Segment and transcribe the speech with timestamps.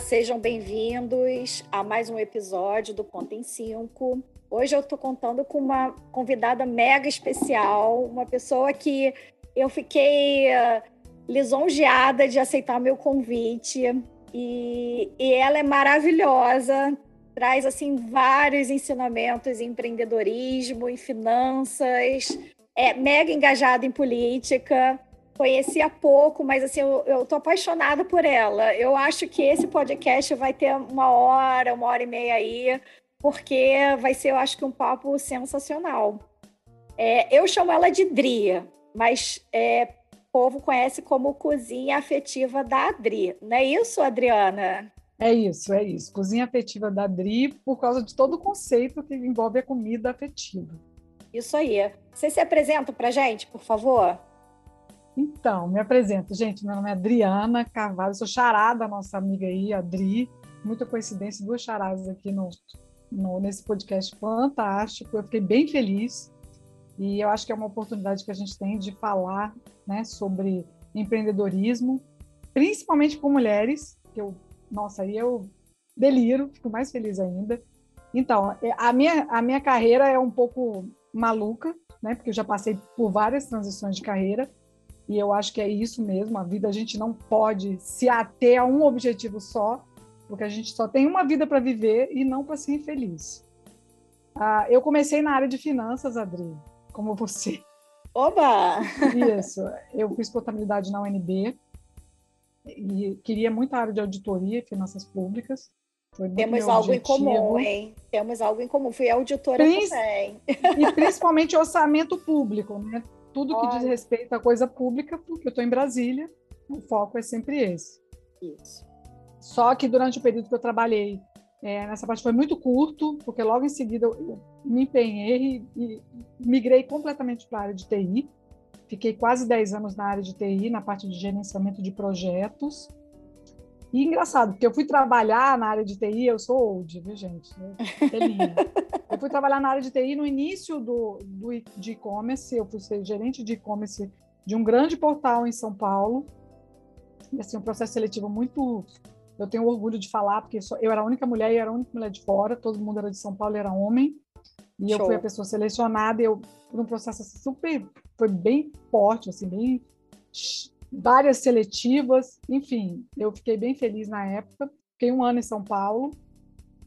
[0.00, 4.22] sejam bem-vindos a mais um episódio do Conta em 5.
[4.50, 9.12] Hoje eu estou contando com uma convidada mega especial, uma pessoa que
[9.54, 10.82] eu fiquei uh,
[11.28, 13.82] lisonjeada de aceitar meu convite.
[14.32, 16.96] E, e ela é maravilhosa,
[17.34, 22.38] traz assim vários ensinamentos em empreendedorismo, em finanças,
[22.74, 24.98] é mega engajada em política.
[25.40, 28.74] Conheci há pouco, mas assim, eu, tô apaixonada por ela.
[28.74, 32.78] Eu acho que esse podcast vai ter uma hora, uma hora e meia aí,
[33.18, 36.18] porque vai ser, eu acho que um papo sensacional.
[36.94, 42.88] É, eu chamo ela de Dria, mas é, o povo conhece como cozinha afetiva da
[42.88, 43.34] Adri.
[43.40, 44.92] Não é isso, Adriana?
[45.18, 46.12] É isso, é isso.
[46.12, 50.78] Cozinha afetiva da Adri, por causa de todo o conceito que envolve a comida afetiva.
[51.32, 51.90] Isso aí.
[52.12, 54.18] Você se apresenta para gente, por favor?
[55.20, 56.34] Então, me apresento.
[56.34, 60.30] Gente, meu nome é Adriana Carvalho, sou charada, nossa amiga aí, Adri.
[60.64, 62.48] Muita coincidência, duas charadas aqui no,
[63.12, 65.14] no, nesse podcast fantástico.
[65.14, 66.32] Eu fiquei bem feliz
[66.98, 69.54] e eu acho que é uma oportunidade que a gente tem de falar
[69.86, 72.02] né, sobre empreendedorismo,
[72.54, 74.34] principalmente com mulheres, que eu,
[74.70, 75.50] nossa, aí eu
[75.94, 77.62] deliro, fico mais feliz ainda.
[78.14, 82.44] Então, é, a minha, a minha carreira é um pouco maluca, né, porque eu já
[82.44, 84.50] passei por várias transições de carreira,
[85.10, 88.60] e eu acho que é isso mesmo, a vida a gente não pode se ater
[88.60, 89.84] a um objetivo só,
[90.28, 93.44] porque a gente só tem uma vida para viver e não para ser infeliz.
[94.36, 96.56] Ah, eu comecei na área de finanças, Adri,
[96.92, 97.60] como você.
[98.14, 98.82] Oba!
[99.36, 99.60] Isso,
[99.92, 101.58] eu fiz contabilidade na UNB
[102.64, 105.72] e queria muito a área de auditoria e finanças públicas.
[106.36, 106.94] Temos algo objetivo.
[106.94, 107.94] em comum, hein?
[108.12, 108.92] Temos algo em comum.
[108.92, 110.40] Fui auditora Prin também.
[110.46, 113.02] E principalmente orçamento público, né?
[113.32, 113.78] Tudo que Olha.
[113.78, 116.30] diz respeito à coisa pública, porque eu estou em Brasília,
[116.68, 118.00] o foco é sempre esse.
[118.42, 118.84] Isso.
[119.40, 121.20] Só que durante o período que eu trabalhei
[121.62, 126.02] é, nessa parte foi muito curto, porque logo em seguida eu me empenhei e,
[126.38, 128.28] migrei completamente para a área de TI.
[128.88, 132.88] Fiquei quase 10 anos na área de TI, na parte de gerenciamento de projetos.
[133.92, 137.50] E engraçado, porque eu fui trabalhar na área de TI, eu sou old, viu, gente?
[139.10, 142.80] Eu, fui trabalhar na área de TI no início do, do de e-commerce, eu fui
[142.80, 144.10] ser gerente de e-commerce
[144.46, 146.26] de um grande portal em São Paulo.
[147.32, 148.84] E assim, um processo seletivo muito
[149.40, 151.90] eu tenho orgulho de falar, porque eu era a única mulher e era a única
[151.94, 154.14] mulher de fora, todo mundo era de São Paulo e era homem.
[154.78, 154.98] E Show.
[154.98, 157.88] eu fui a pessoa selecionada, e eu, por um processo super,
[158.18, 159.82] foi bem forte, assim, bem
[160.92, 164.70] várias seletivas, enfim, eu fiquei bem feliz na época.
[164.92, 166.10] Fiquei um ano em São Paulo,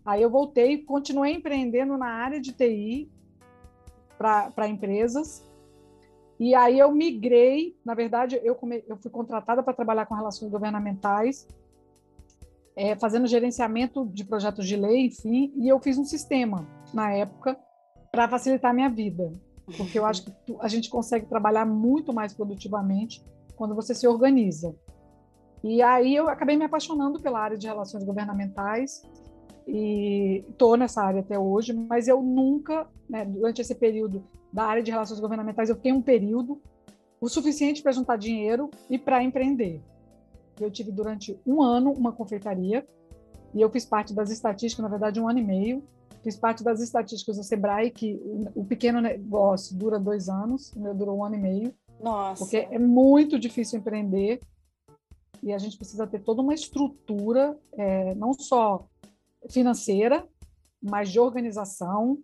[0.05, 3.11] aí eu voltei, continuei empreendendo na área de TI
[4.17, 5.43] para empresas.
[6.39, 10.51] E aí eu migrei, na verdade, eu, come, eu fui contratada para trabalhar com relações
[10.51, 11.47] governamentais
[12.75, 17.57] é, fazendo gerenciamento de projetos de lei, enfim, e eu fiz um sistema na época
[18.11, 19.31] para facilitar a minha vida,
[19.77, 23.23] porque eu acho que a gente consegue trabalhar muito mais produtivamente
[23.55, 24.75] quando você se organiza.
[25.63, 29.01] E aí eu acabei me apaixonando pela área de relações governamentais
[29.67, 34.83] e estou nessa área até hoje, mas eu nunca, né, durante esse período da área
[34.83, 36.61] de relações governamentais, eu tenho um período
[37.19, 39.81] o suficiente para juntar dinheiro e para empreender.
[40.59, 42.85] Eu tive durante um ano uma confeitaria
[43.53, 45.83] e eu fiz parte das estatísticas, na verdade, um ano e meio.
[46.21, 48.19] Fiz parte das estatísticas do Sebrae, que
[48.55, 51.73] o pequeno negócio dura dois anos, o meu durou um ano e meio.
[52.01, 52.43] Nossa.
[52.43, 54.41] Porque é muito difícil empreender
[55.41, 58.85] e a gente precisa ter toda uma estrutura, é, não só
[59.49, 60.27] financeira,
[60.81, 62.17] mas de organização,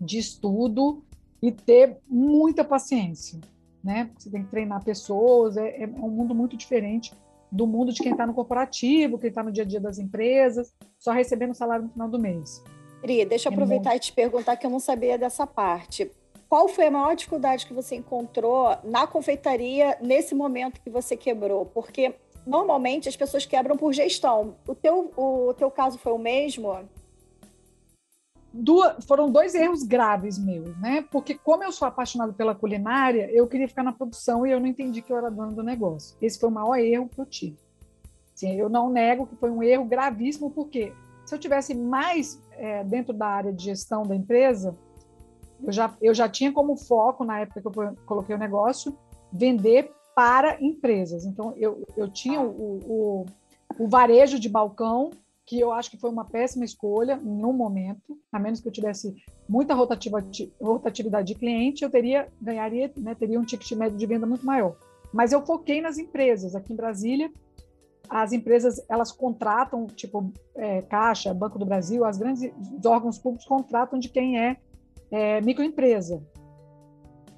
[0.00, 1.04] de estudo
[1.42, 3.40] e ter muita paciência,
[3.82, 4.10] né?
[4.16, 7.12] Você tem que treinar pessoas, é, é um mundo muito diferente
[7.52, 10.74] do mundo de quem está no corporativo, quem está no dia a dia das empresas,
[10.98, 12.62] só recebendo salário no final do mês.
[13.00, 14.02] Pri, deixa eu é aproveitar muito...
[14.02, 16.10] e te perguntar que eu não sabia dessa parte.
[16.48, 21.66] Qual foi a maior dificuldade que você encontrou na confeitaria nesse momento que você quebrou?
[21.66, 22.14] Porque
[22.46, 24.56] normalmente as pessoas quebram por gestão.
[24.66, 26.72] O teu, o teu caso foi o mesmo?
[28.54, 31.04] duas, foram dois erros graves meus, né?
[31.10, 34.68] Porque como eu sou apaixonado pela culinária, eu queria ficar na produção e eu não
[34.68, 36.16] entendi que eu era dono do negócio.
[36.22, 37.58] Esse foi o maior erro que eu tive.
[38.32, 40.92] Assim, eu não nego que foi um erro gravíssimo, porque
[41.24, 44.76] se eu tivesse mais é, dentro da área de gestão da empresa,
[45.62, 48.96] eu já, eu já tinha como foco, na época que eu coloquei o negócio,
[49.32, 51.24] vender para empresas.
[51.24, 53.26] Então, eu, eu tinha o, o,
[53.78, 55.10] o varejo de balcão
[55.46, 59.14] que eu acho que foi uma péssima escolha no momento, a menos que eu tivesse
[59.46, 64.46] muita rotatividade de cliente, eu teria ganharia, né, teria um ticket médio de venda muito
[64.46, 64.74] maior.
[65.12, 67.30] Mas eu foquei nas empresas aqui em Brasília
[68.08, 72.50] as empresas elas contratam, tipo é, Caixa, Banco do Brasil, as grandes
[72.84, 74.56] órgãos públicos contratam de quem é,
[75.10, 76.22] é microempresa,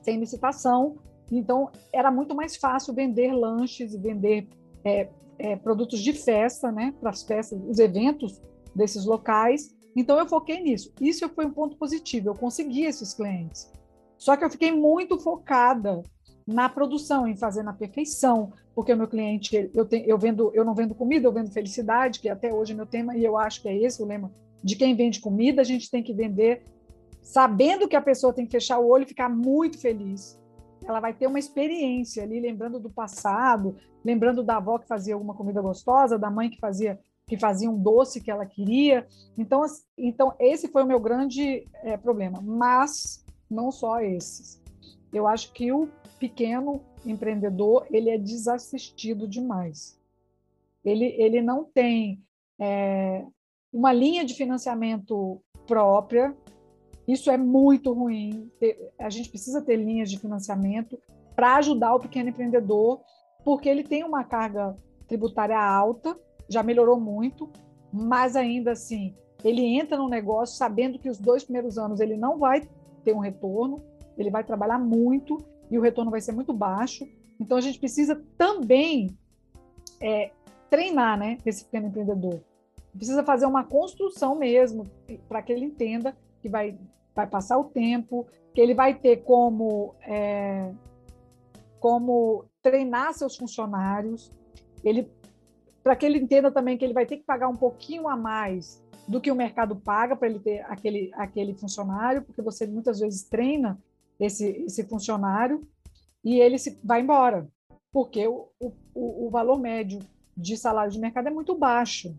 [0.02, 0.96] sem licitação.
[1.30, 4.48] Então era muito mais fácil vender lanches e vender
[4.84, 5.08] é,
[5.38, 8.40] é produtos de festa, né, para as festas, os eventos
[8.74, 9.74] desses locais.
[9.94, 10.92] Então eu foquei nisso.
[11.00, 12.28] Isso foi um ponto positivo.
[12.28, 13.70] Eu consegui esses clientes.
[14.18, 16.02] Só que eu fiquei muito focada
[16.46, 20.64] na produção, em fazer na perfeição, porque o meu cliente, eu, tenho, eu, vendo, eu
[20.64, 23.60] não vendo comida, eu vendo felicidade, que até hoje é meu tema, e eu acho
[23.60, 24.30] que é esse o lema
[24.62, 26.64] de quem vende comida, a gente tem que vender
[27.20, 30.40] sabendo que a pessoa tem que fechar o olho e ficar muito feliz.
[30.84, 35.34] Ela vai ter uma experiência ali, lembrando do passado, lembrando da avó que fazia alguma
[35.34, 39.06] comida gostosa, da mãe que fazia que fazia um doce que ela queria.
[39.36, 39.62] Então,
[39.98, 42.40] então esse foi o meu grande é, problema.
[42.40, 44.62] Mas não só esses.
[45.12, 45.88] Eu acho que o
[46.20, 50.00] pequeno empreendedor ele é desassistido demais.
[50.84, 52.22] Ele, ele não tem
[52.60, 53.24] é,
[53.72, 56.36] uma linha de financiamento própria.
[57.06, 58.50] Isso é muito ruim.
[58.98, 60.98] A gente precisa ter linhas de financiamento
[61.34, 63.00] para ajudar o pequeno empreendedor,
[63.44, 64.76] porque ele tem uma carga
[65.06, 66.18] tributária alta,
[66.48, 67.48] já melhorou muito,
[67.92, 69.14] mas ainda assim,
[69.44, 72.68] ele entra no negócio sabendo que os dois primeiros anos ele não vai
[73.04, 73.82] ter um retorno,
[74.18, 75.38] ele vai trabalhar muito
[75.70, 77.06] e o retorno vai ser muito baixo.
[77.38, 79.16] Então a gente precisa também
[80.00, 80.30] é,
[80.68, 82.40] treinar, né, esse pequeno empreendedor.
[82.92, 84.86] Precisa fazer uma construção mesmo
[85.28, 86.78] para que ele entenda que vai
[87.14, 90.70] vai passar o tempo, que ele vai ter como é,
[91.80, 94.30] como treinar seus funcionários,
[94.84, 95.10] ele
[95.82, 98.82] para que ele entenda também que ele vai ter que pagar um pouquinho a mais
[99.06, 103.22] do que o mercado paga para ele ter aquele, aquele funcionário, porque você muitas vezes
[103.22, 103.78] treina
[104.18, 105.66] esse, esse funcionário
[106.24, 107.46] e ele se, vai embora,
[107.92, 110.00] porque o, o, o valor médio
[110.36, 112.12] de salário de mercado é muito baixo.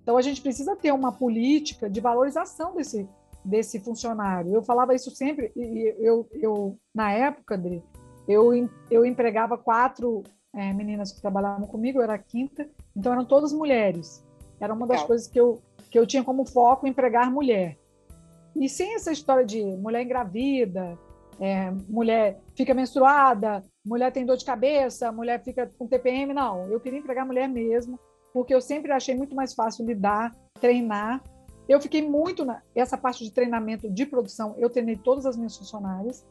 [0.00, 3.08] Então, a gente precisa ter uma política de valorização desse,
[3.44, 4.54] desse funcionário.
[4.54, 7.82] Eu falava isso sempre, e eu, eu na época, Adri,
[8.26, 8.50] eu,
[8.90, 10.22] eu empregava quatro
[10.54, 14.24] é, meninas que trabalhavam comigo, eu era a quinta, então eram todas mulheres.
[14.60, 15.06] Era uma das Legal.
[15.06, 17.78] coisas que eu, que eu tinha como foco empregar mulher.
[18.56, 20.98] E sem essa história de mulher engravida,
[21.40, 26.66] é, mulher fica menstruada, mulher tem dor de cabeça, mulher fica com TPM, não.
[26.70, 27.98] Eu queria empregar mulher mesmo,
[28.32, 31.22] porque eu sempre achei muito mais fácil lidar, treinar.
[31.68, 34.54] Eu fiquei muito na essa parte de treinamento de produção.
[34.58, 36.26] Eu treinei todas as minhas funcionárias.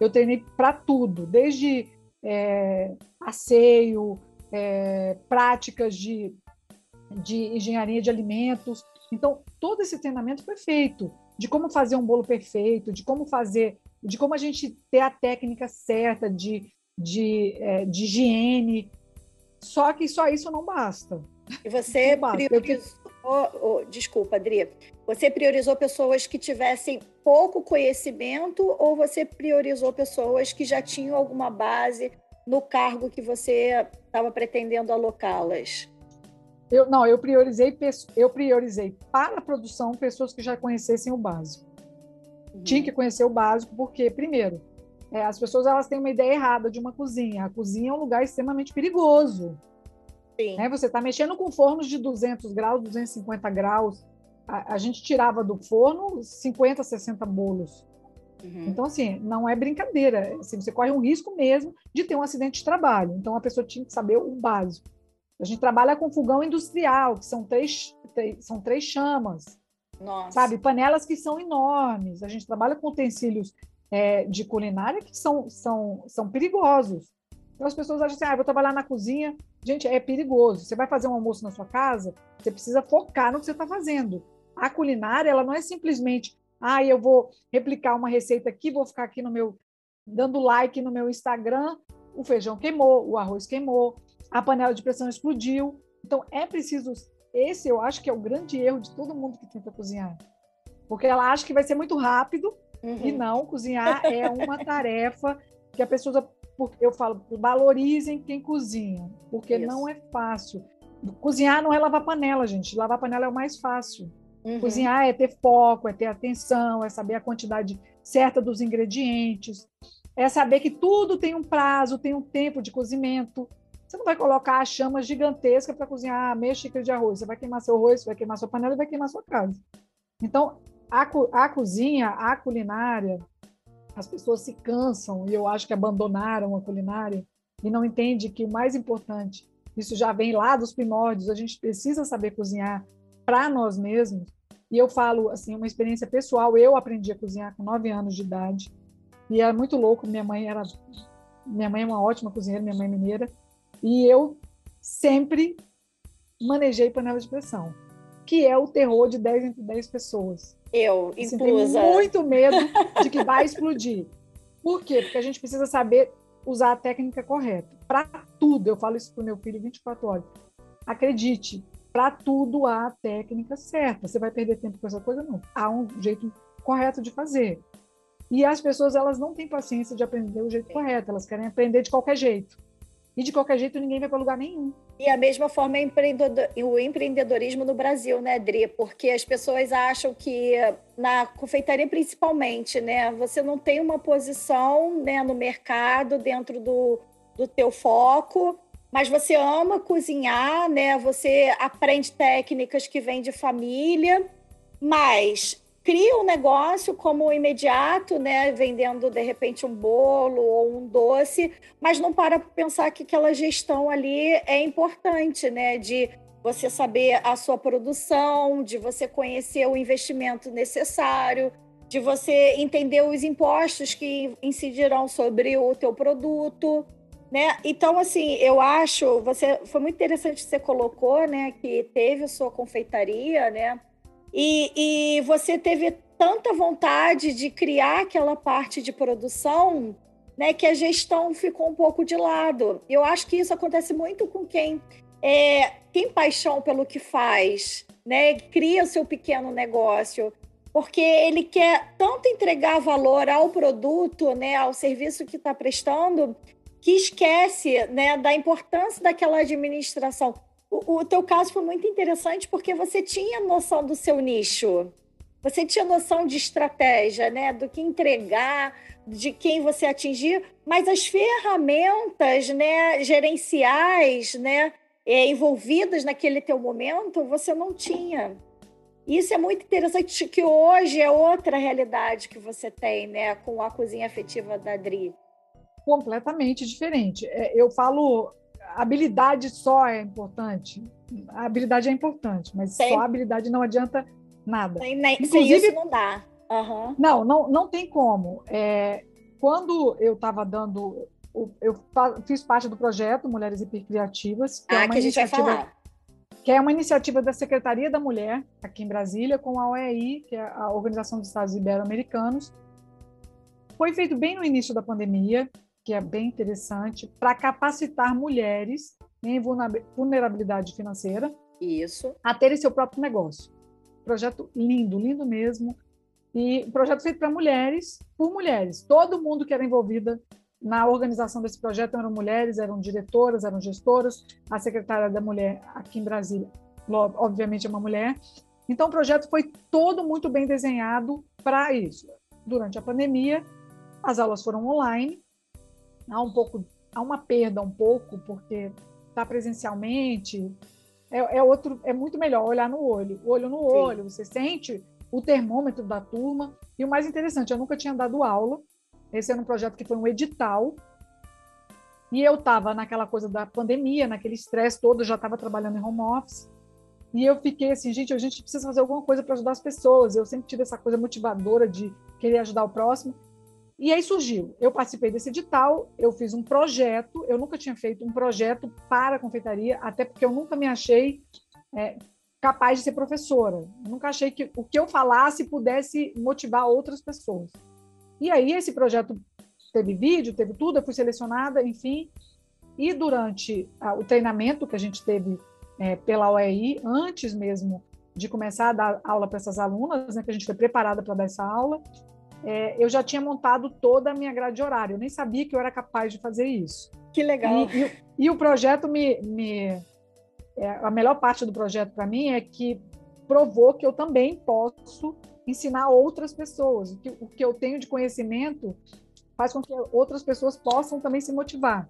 [0.00, 1.86] Eu treinei para tudo, desde
[2.22, 4.18] é, asseio,
[4.50, 6.34] é, práticas de,
[7.10, 8.82] de engenharia de alimentos,
[9.12, 13.78] então, todo esse treinamento foi feito de como fazer um bolo perfeito, de como fazer,
[14.02, 18.90] de como a gente ter a técnica certa de, de, é, de higiene.
[19.62, 21.20] Só que só isso não basta.
[21.64, 24.68] E você priorizou, oh, desculpa, Adri,
[25.06, 31.50] você priorizou pessoas que tivessem pouco conhecimento ou você priorizou pessoas que já tinham alguma
[31.50, 32.12] base
[32.46, 35.88] no cargo que você estava pretendendo alocá-las?
[36.70, 37.76] Eu, não, eu priorizei,
[38.16, 41.66] eu priorizei para a produção pessoas que já conhecessem o básico.
[42.54, 42.62] Uhum.
[42.62, 44.60] Tinha que conhecer o básico, porque, primeiro,
[45.10, 47.44] é, as pessoas elas têm uma ideia errada de uma cozinha.
[47.44, 49.58] A cozinha é um lugar extremamente perigoso.
[50.40, 50.56] Sim.
[50.56, 50.68] Né?
[50.68, 54.04] Você está mexendo com fornos de 200 graus, 250 graus.
[54.48, 57.86] A, a, gente tirava do forno 50, 60 bolos.
[58.42, 58.68] Uhum.
[58.68, 60.36] Então, assim, não é brincadeira.
[60.40, 63.14] Assim, você corre um risco mesmo de ter um acidente de trabalho.
[63.16, 64.88] Então, a pessoa tinha que saber o básico.
[65.38, 69.58] A gente trabalha com fogão industrial, que são três, três são três chamas.
[70.00, 70.32] Nossa.
[70.32, 70.58] Sabe?
[70.58, 72.22] Panelas que são enormes.
[72.22, 73.54] A gente trabalha com utensílios
[73.90, 77.10] é, de culinária que são, são, são perigosos.
[77.60, 79.36] Então as pessoas acham assim, ah, vou trabalhar na cozinha.
[79.62, 80.64] Gente, é perigoso.
[80.64, 83.66] Você vai fazer um almoço na sua casa, você precisa focar no que você está
[83.66, 84.24] fazendo.
[84.56, 89.04] A culinária, ela não é simplesmente, ah, eu vou replicar uma receita aqui, vou ficar
[89.04, 89.58] aqui no meu,
[90.06, 91.76] dando like no meu Instagram,
[92.14, 94.00] o feijão queimou, o arroz queimou,
[94.30, 95.78] a panela de pressão explodiu.
[96.02, 96.94] Então é preciso.
[97.34, 100.16] Esse eu acho que é o grande erro de todo mundo que tenta cozinhar.
[100.88, 103.06] Porque ela acha que vai ser muito rápido uhum.
[103.06, 105.38] e não, cozinhar é uma tarefa
[105.72, 106.26] que a pessoa,
[106.80, 109.66] eu falo, valorizem quem cozinha, porque Isso.
[109.66, 110.64] não é fácil.
[111.20, 112.76] Cozinhar não é lavar panela, gente.
[112.76, 114.10] Lavar panela é o mais fácil.
[114.44, 114.60] Uhum.
[114.60, 119.68] Cozinhar é ter foco, é ter atenção, é saber a quantidade certa dos ingredientes,
[120.16, 123.48] é saber que tudo tem um prazo, tem um tempo de cozimento.
[123.86, 127.18] Você não vai colocar a chama gigantesca para cozinhar meia xícara de arroz.
[127.18, 129.58] Você vai queimar seu arroz, vai queimar sua panela e vai queimar sua casa.
[130.22, 130.58] Então,
[130.90, 131.02] a,
[131.32, 133.18] a cozinha, a culinária,
[133.96, 137.24] as pessoas se cansam e eu acho que abandonaram a culinária
[137.62, 141.58] e não entendem que o mais importante isso já vem lá dos primórdios, a gente
[141.58, 142.84] precisa saber cozinhar
[143.24, 144.28] para nós mesmos.
[144.70, 148.22] E eu falo, assim, uma experiência pessoal, eu aprendi a cozinhar com nove anos de
[148.22, 148.72] idade,
[149.28, 150.62] e é muito louco, minha mãe era...
[151.46, 153.32] Minha mãe é uma ótima cozinheira, minha mãe é mineira,
[153.82, 154.36] e eu
[154.80, 155.56] sempre
[156.40, 157.74] manejei panela de pressão,
[158.24, 160.56] que é o terror de 10 entre 10 pessoas.
[160.72, 161.80] Eu, assim, inclusa.
[161.80, 162.56] Tenho muito medo
[163.02, 164.06] de que vai explodir.
[164.62, 165.02] Por quê?
[165.02, 166.12] Porque a gente precisa saber
[166.44, 167.68] usar a técnica correta.
[167.88, 168.06] Para
[168.38, 170.24] tudo, eu falo isso para o meu filho 24 horas.
[170.86, 174.06] Acredite, para tudo há a técnica certa.
[174.06, 175.22] Você vai perder tempo com essa coisa?
[175.22, 175.40] Não.
[175.54, 177.60] Há um jeito correto de fazer.
[178.30, 181.82] E as pessoas, elas não têm paciência de aprender o jeito correto, elas querem aprender
[181.82, 182.56] de qualquer jeito.
[183.20, 184.72] E de qualquer jeito ninguém vai para lugar nenhum.
[184.98, 185.86] E a mesma forma é
[186.64, 188.66] o empreendedorismo no Brasil, né, Dri?
[188.66, 190.54] Porque as pessoas acham que
[190.96, 196.98] na confeitaria principalmente, né, você não tem uma posição né, no mercado dentro do,
[197.36, 198.58] do teu foco,
[198.90, 200.96] mas você ama cozinhar, né?
[200.96, 204.26] Você aprende técnicas que vêm de família,
[204.80, 211.52] mas cria um negócio como imediato, né, vendendo de repente um bolo ou um doce,
[211.80, 216.10] mas não para pensar que aquela gestão ali é importante, né, de
[216.42, 221.52] você saber a sua produção, de você conhecer o investimento necessário,
[221.88, 226.86] de você entender os impostos que incidirão sobre o teu produto,
[227.30, 227.58] né?
[227.64, 232.28] Então assim, eu acho, você foi muito interessante que você colocou, né, que teve a
[232.28, 233.80] sua confeitaria, né?
[234.32, 239.96] E, e você teve tanta vontade de criar aquela parte de produção
[240.36, 242.80] né, que a gestão ficou um pouco de lado.
[242.88, 244.80] Eu acho que isso acontece muito com quem
[245.22, 250.32] é, tem paixão pelo que faz, né, cria seu pequeno negócio,
[250.72, 256.34] porque ele quer tanto entregar valor ao produto, né, ao serviço que está prestando,
[256.80, 260.34] que esquece né, da importância daquela administração.
[260.70, 264.92] O, o teu caso foi muito interessante porque você tinha noção do seu nicho,
[265.42, 267.52] você tinha noção de estratégia, né?
[267.52, 268.74] Do que entregar,
[269.06, 274.72] de quem você atingir, mas as ferramentas, né, gerenciais, né,
[275.04, 278.36] é, envolvidas naquele teu momento, você não tinha.
[279.06, 283.70] Isso é muito interessante que hoje é outra realidade que você tem, né, com a
[283.70, 285.12] cozinha afetiva da Adri.
[285.84, 287.26] Completamente diferente.
[287.26, 288.32] É, eu falo
[288.76, 290.82] habilidade só é importante.
[291.28, 294.06] A habilidade é importante, mas só a habilidade não adianta
[294.46, 294.80] nada.
[294.80, 296.24] Sem, nem, Inclusive, isso não dá.
[296.50, 296.94] Uhum.
[296.98, 298.42] Não, não, não tem como.
[298.46, 299.04] É,
[299.40, 301.08] quando eu estava dando,
[301.60, 301.76] eu
[302.26, 305.68] fiz parte do projeto Mulheres Hipercriativas, que é ah, é uma que iniciativa
[306.42, 310.34] que é uma iniciativa da Secretaria da Mulher aqui em Brasília com a OEI, que
[310.34, 312.52] é a Organização dos Estados Ibero-Americanos.
[313.76, 315.50] Foi feito bem no início da pandemia
[315.90, 319.40] que é bem interessante, para capacitar mulheres em
[319.96, 322.14] vulnerabilidade financeira Isso.
[322.22, 323.52] a terem seu próprio negócio.
[324.04, 325.76] Projeto lindo, lindo mesmo.
[326.32, 328.82] E projeto feito para mulheres, por mulheres.
[328.82, 330.22] Todo mundo que era envolvida
[330.62, 334.24] na organização desse projeto eram mulheres, eram diretoras, eram gestoras.
[334.48, 336.48] A secretária da mulher aqui em Brasília,
[336.88, 338.14] obviamente, é uma mulher.
[338.68, 342.06] Então, o projeto foi todo muito bem desenhado para isso.
[342.46, 343.44] Durante a pandemia,
[344.04, 345.20] as aulas foram online,
[346.10, 346.64] há um pouco,
[346.94, 348.72] há uma perda um pouco, porque
[349.08, 350.54] está presencialmente,
[351.10, 353.76] é, é, outro, é muito melhor olhar no olho, olho no Sim.
[353.76, 356.56] olho, você sente o termômetro da turma.
[356.78, 358.60] E o mais interessante, eu nunca tinha dado aula.
[359.12, 360.76] Esse era um projeto que foi um edital.
[362.12, 366.00] E eu estava naquela coisa da pandemia, naquele estresse todo, já estava trabalhando em home
[366.00, 366.48] office.
[367.12, 370.14] E eu fiquei assim, gente, a gente precisa fazer alguma coisa para ajudar as pessoas.
[370.14, 373.14] Eu sempre tive essa coisa motivadora de querer ajudar o próximo.
[373.80, 378.04] E aí surgiu, eu participei desse edital, eu fiz um projeto, eu nunca tinha feito
[378.04, 381.22] um projeto para a confeitaria, até porque eu nunca me achei
[381.74, 381.96] é,
[382.42, 383.56] capaz de ser professora.
[383.56, 387.50] Eu nunca achei que o que eu falasse pudesse motivar outras pessoas.
[388.20, 389.18] E aí esse projeto
[389.72, 392.10] teve vídeo, teve tudo, eu fui selecionada, enfim.
[392.76, 393.66] E durante
[393.98, 395.38] o treinamento que a gente teve
[395.78, 397.82] é, pela OEI, antes mesmo
[398.14, 401.14] de começar a dar aula para essas alunas, né, que a gente foi preparada para
[401.14, 401.82] dar essa aula,
[402.44, 404.94] é, eu já tinha montado toda a minha grade horária.
[404.94, 406.90] Eu nem sabia que eu era capaz de fazer isso.
[407.12, 407.68] Que legal.
[407.70, 409.20] E, e, e o projeto me.
[409.22, 409.82] me
[410.56, 412.80] é, a melhor parte do projeto para mim é que
[413.26, 415.16] provou que eu também posso
[415.46, 416.92] ensinar outras pessoas.
[416.92, 418.76] O que, o que eu tenho de conhecimento
[419.36, 421.88] faz com que outras pessoas possam também se motivar.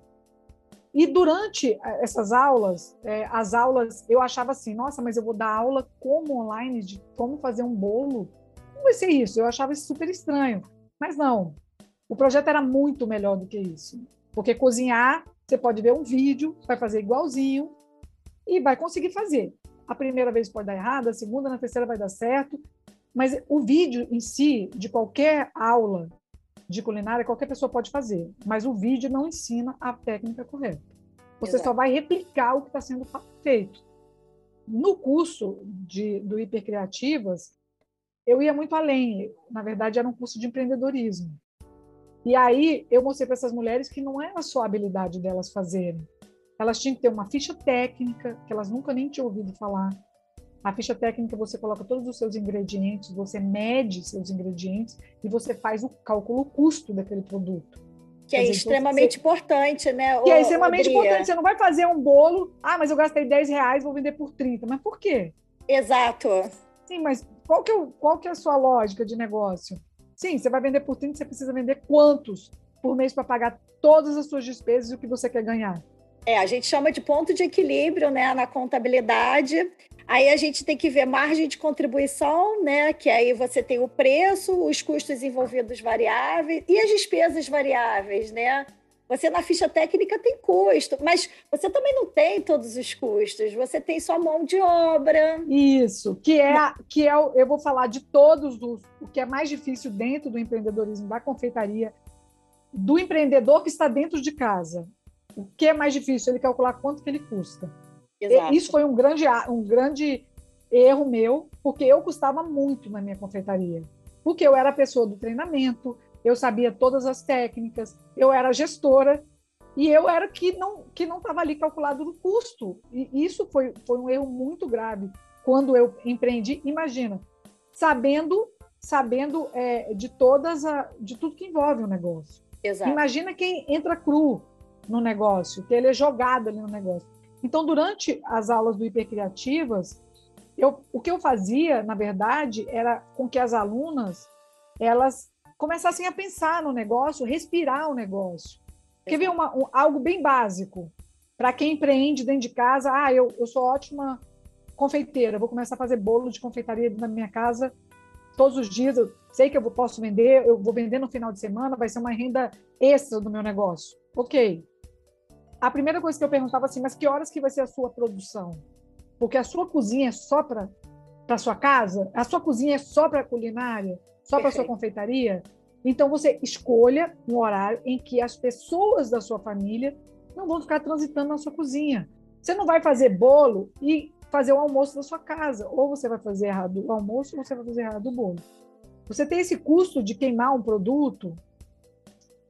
[0.92, 5.54] E durante essas aulas, é, as aulas, eu achava assim, nossa, mas eu vou dar
[5.54, 8.28] aula como online de como fazer um bolo
[8.80, 9.38] como vai ser isso?
[9.38, 10.62] Eu achava isso super estranho.
[10.98, 11.54] Mas não,
[12.08, 14.02] o projeto era muito melhor do que isso.
[14.32, 17.70] Porque cozinhar Você pode ver um vídeo, vai fazer igualzinho
[18.46, 19.52] e vai conseguir fazer.
[19.86, 22.56] A primeira vez pode dar errado, a segunda, na terceira vai dar certo,
[23.12, 26.08] mas o vídeo em si, de qualquer aula
[26.68, 30.80] de culinária, qualquer pessoa pode fazer, mas o vídeo não ensina a técnica correta.
[31.40, 31.64] Você Exato.
[31.64, 33.04] só vai replicar o que está sendo
[33.42, 33.82] feito.
[34.68, 37.58] No curso de, do Hipercriativas,
[38.26, 39.32] eu ia muito além.
[39.50, 41.30] Na verdade, era um curso de empreendedorismo.
[42.24, 46.06] E aí eu mostrei para essas mulheres que não era só a habilidade delas fazerem.
[46.58, 49.90] Elas tinham que ter uma ficha técnica, que elas nunca nem tinham ouvido falar.
[50.62, 55.54] A ficha técnica você coloca todos os seus ingredientes, você mede seus ingredientes e você
[55.54, 57.80] faz o cálculo custo daquele produto.
[58.28, 59.18] Que é extremamente você...
[59.18, 60.20] importante, né?
[60.22, 61.26] Que é extremamente importante.
[61.26, 64.30] Você não vai fazer um bolo, ah, mas eu gastei 10 reais, vou vender por
[64.32, 64.66] 30.
[64.66, 65.32] Mas por quê?
[65.66, 66.28] Exato.
[66.84, 69.76] Sim, mas qual que, é, qual que é a sua lógica de negócio?
[70.14, 72.48] Sim, você vai vender por 30, você precisa vender quantos
[72.80, 75.82] por mês para pagar todas as suas despesas e o que você quer ganhar?
[76.24, 79.68] É, a gente chama de ponto de equilíbrio né, na contabilidade.
[80.06, 82.92] Aí a gente tem que ver margem de contribuição, né?
[82.92, 88.64] Que aí você tem o preço, os custos envolvidos variáveis e as despesas variáveis, né?
[89.10, 93.52] Você na ficha técnica tem custo, mas você também não tem todos os custos.
[93.54, 95.42] Você tem só mão de obra.
[95.48, 96.54] Isso, que é
[96.88, 100.38] que é eu vou falar de todos os o que é mais difícil dentro do
[100.38, 101.92] empreendedorismo da confeitaria,
[102.72, 104.86] do empreendedor que está dentro de casa.
[105.34, 106.32] O que é mais difícil?
[106.32, 107.68] Ele calcular quanto que ele custa.
[108.20, 108.54] Exato.
[108.54, 110.24] Isso foi um grande, um grande
[110.70, 113.82] erro meu, porque eu custava muito na minha confeitaria.
[114.22, 119.24] Porque eu era pessoa do treinamento, eu sabia todas as técnicas, eu era gestora
[119.76, 122.80] e eu era que não que não estava ali calculado no custo.
[122.92, 125.10] E isso foi, foi um erro muito grave
[125.44, 126.60] quando eu empreendi.
[126.64, 127.20] Imagina,
[127.72, 128.48] sabendo
[128.80, 132.42] sabendo é, de todas a, de tudo que envolve o negócio.
[132.64, 132.90] Exato.
[132.90, 134.40] Imagina quem entra cru
[134.88, 137.06] no negócio, que ele é jogado ali no negócio.
[137.42, 140.02] Então, durante as aulas do Hipercriativas,
[140.56, 144.28] eu, o que eu fazia, na verdade, era com que as alunas
[144.78, 145.30] elas
[145.60, 148.58] começassem a pensar no negócio, respirar o negócio.
[149.06, 150.90] Quer ver uma, um, algo bem básico?
[151.36, 154.18] Para quem empreende dentro de casa, ah, eu, eu sou ótima
[154.74, 157.72] confeiteira, vou começar a fazer bolo de confeitaria na minha casa
[158.36, 161.38] todos os dias, eu sei que eu posso vender, eu vou vender no final de
[161.38, 163.98] semana, vai ser uma renda extra do meu negócio.
[164.16, 164.66] Ok
[165.60, 167.90] a primeira coisa que eu perguntava assim, mas que horas que vai ser a sua
[167.90, 168.58] produção?
[169.18, 170.68] Porque a sua cozinha é só para
[171.26, 175.42] para sua casa, a sua cozinha é só para culinária, só para sua confeitaria.
[175.84, 179.96] Então você escolha um horário em que as pessoas da sua família
[180.36, 182.08] não vão ficar transitando na sua cozinha.
[182.40, 186.18] Você não vai fazer bolo e fazer o almoço da sua casa, ou você vai
[186.18, 188.38] fazer errado o almoço ou você vai fazer errado o bolo.
[189.08, 191.36] Você tem esse custo de queimar um produto,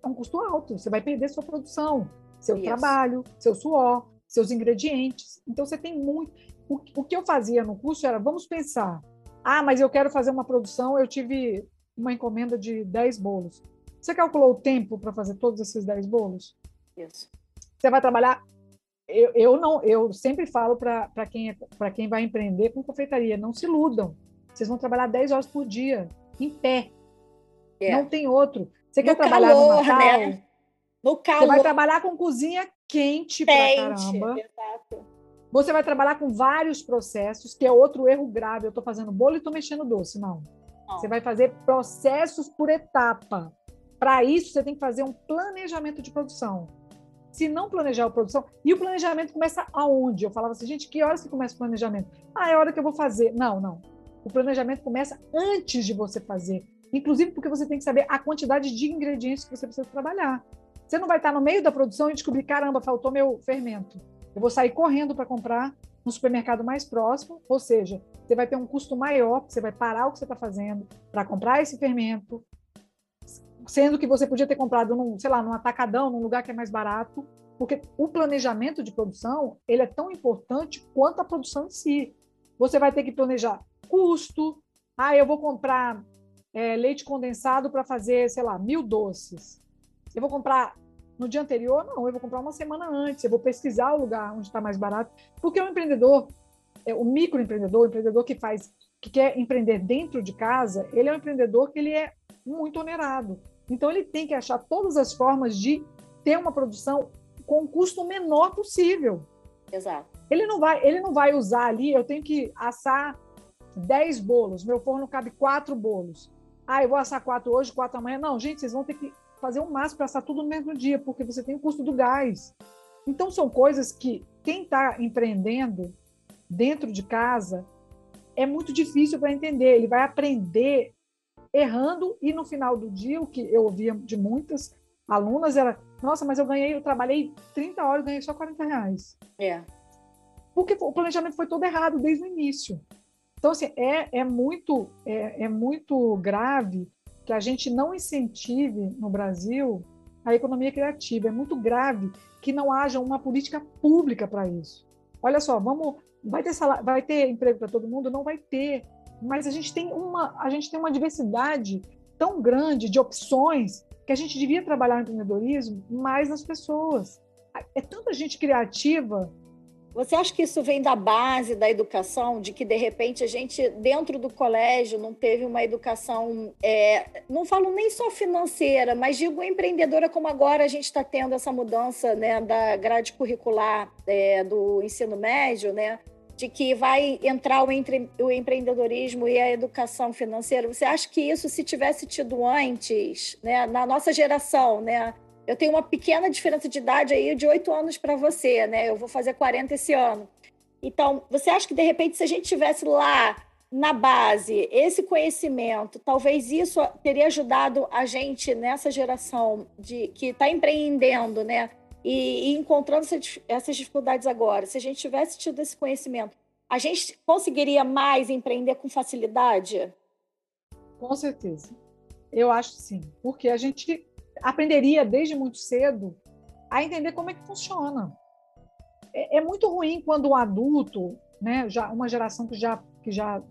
[0.04, 2.06] é um custo alto, você vai perder sua produção
[2.40, 2.64] seu Isso.
[2.64, 5.40] trabalho, seu suor, seus ingredientes.
[5.46, 6.32] Então você tem muito.
[6.68, 9.02] O, o que eu fazia no curso era, vamos pensar,
[9.44, 13.62] ah, mas eu quero fazer uma produção, eu tive uma encomenda de 10 bolos.
[14.00, 16.56] Você calculou o tempo para fazer todos esses 10 bolos?
[16.96, 17.30] Isso.
[17.78, 18.42] Você vai trabalhar.
[19.08, 23.52] Eu, eu não, eu sempre falo para quem, é, quem vai empreender com confeitaria, não
[23.52, 24.16] se iludam.
[24.52, 26.90] Vocês vão trabalhar 10 horas por dia, em pé.
[27.80, 27.92] É.
[27.92, 28.70] Não tem outro.
[28.90, 30.18] Você no quer trabalhar calor, no Natal?
[30.18, 30.42] Né?
[31.02, 31.40] No calor.
[31.40, 34.40] Você vai trabalhar com cozinha quente, quente pra caramba.
[34.40, 35.06] Exato.
[35.52, 38.66] Você vai trabalhar com vários processos, que é outro erro grave.
[38.66, 40.20] Eu estou fazendo bolo e estou mexendo doce.
[40.20, 40.42] Não.
[40.88, 40.98] não.
[40.98, 43.52] Você vai fazer processos por etapa.
[43.98, 46.68] Para isso, você tem que fazer um planejamento de produção.
[47.32, 50.24] Se não planejar a produção, e o planejamento começa aonde?
[50.24, 52.10] Eu falava assim, gente, que horas que começa o planejamento?
[52.34, 53.32] Ah, é a hora que eu vou fazer.
[53.32, 53.80] Não, não.
[54.24, 56.64] O planejamento começa antes de você fazer.
[56.92, 60.44] Inclusive porque você tem que saber a quantidade de ingredientes que você precisa trabalhar.
[60.86, 64.00] Você não vai estar no meio da produção e descobrir, caramba, faltou meu fermento.
[64.34, 68.56] Eu vou sair correndo para comprar no supermercado mais próximo, ou seja, você vai ter
[68.56, 72.42] um custo maior, você vai parar o que você está fazendo para comprar esse fermento,
[73.66, 76.54] sendo que você podia ter comprado num, sei lá, num atacadão, num lugar que é
[76.54, 77.26] mais barato,
[77.58, 82.16] porque o planejamento de produção ele é tão importante quanto a produção em si.
[82.58, 84.62] Você vai ter que planejar custo.
[84.96, 86.02] Ah, eu vou comprar
[86.54, 89.62] é, leite condensado para fazer, sei lá, mil doces.
[90.14, 90.74] Eu vou comprar
[91.20, 91.84] no dia anterior?
[91.84, 94.78] Não, eu vou comprar uma semana antes, eu vou pesquisar o lugar onde está mais
[94.78, 96.28] barato, porque o empreendedor,
[96.86, 101.12] é, o microempreendedor, o empreendedor que faz, que quer empreender dentro de casa, ele é
[101.12, 103.38] um empreendedor que ele é muito onerado.
[103.68, 105.84] Então ele tem que achar todas as formas de
[106.24, 107.10] ter uma produção
[107.46, 109.22] com o custo menor possível.
[109.70, 110.08] Exato.
[110.30, 113.18] Ele não vai, ele não vai usar ali, eu tenho que assar
[113.76, 116.32] 10 bolos, meu forno cabe quatro bolos.
[116.66, 118.18] Ah, eu vou assar quatro hoje, quatro amanhã.
[118.18, 120.98] Não, gente, vocês vão ter que fazer o máximo para assar tudo no mesmo dia,
[120.98, 122.54] porque você tem o custo do gás.
[123.06, 125.94] Então, são coisas que quem está empreendendo
[126.48, 127.66] dentro de casa
[128.36, 129.76] é muito difícil para entender.
[129.76, 130.92] Ele vai aprender
[131.52, 134.74] errando e no final do dia, o que eu ouvia de muitas
[135.08, 139.16] alunas era: nossa, mas eu ganhei, eu trabalhei 30 horas, ganhei só 40 reais.
[139.38, 139.62] É.
[140.54, 142.80] Porque o planejamento foi todo errado desde o início.
[143.38, 146.90] Então, assim, é, é, muito, é, é muito grave
[147.30, 149.84] que a gente não incentive no Brasil
[150.24, 151.28] a economia criativa.
[151.28, 152.10] É muito grave
[152.42, 154.84] que não haja uma política pública para isso.
[155.22, 158.10] Olha só, vamos, vai ter salário, vai ter emprego para todo mundo?
[158.10, 158.84] Não vai ter.
[159.22, 161.80] Mas a gente tem uma, a gente tem uma diversidade
[162.18, 167.22] tão grande de opções que a gente devia trabalhar o empreendedorismo mais nas pessoas.
[167.76, 169.32] É tanta gente criativa
[169.92, 173.68] você acha que isso vem da base da educação, de que de repente a gente,
[173.70, 179.42] dentro do colégio, não teve uma educação, é, não falo nem só financeira, mas digo
[179.42, 184.82] empreendedora, como agora a gente está tendo essa mudança né, da grade curricular é, do
[184.82, 185.98] ensino médio, né?
[186.36, 190.66] De que vai entrar o, entre, o empreendedorismo e a educação financeira.
[190.68, 195.12] Você acha que isso, se tivesse tido antes, né, na nossa geração, né?
[195.46, 198.88] Eu tenho uma pequena diferença de idade aí de oito anos para você, né?
[198.88, 200.28] Eu vou fazer 40 esse ano.
[200.82, 203.36] Então, você acha que de repente, se a gente tivesse lá
[203.70, 210.48] na base esse conhecimento, talvez isso teria ajudado a gente nessa geração de que está
[210.48, 211.70] empreendendo, né?
[212.02, 213.06] E, e encontrando
[213.46, 214.66] essas dificuldades agora.
[214.66, 216.36] Se a gente tivesse tido esse conhecimento,
[216.68, 219.92] a gente conseguiria mais empreender com facilidade?
[220.98, 221.74] Com certeza.
[222.32, 224.06] Eu acho sim, porque a gente
[224.42, 226.16] aprenderia desde muito cedo
[226.70, 228.16] a entender como é que funciona.
[229.14, 233.42] É, é muito ruim quando um adulto, né, já uma geração que já que já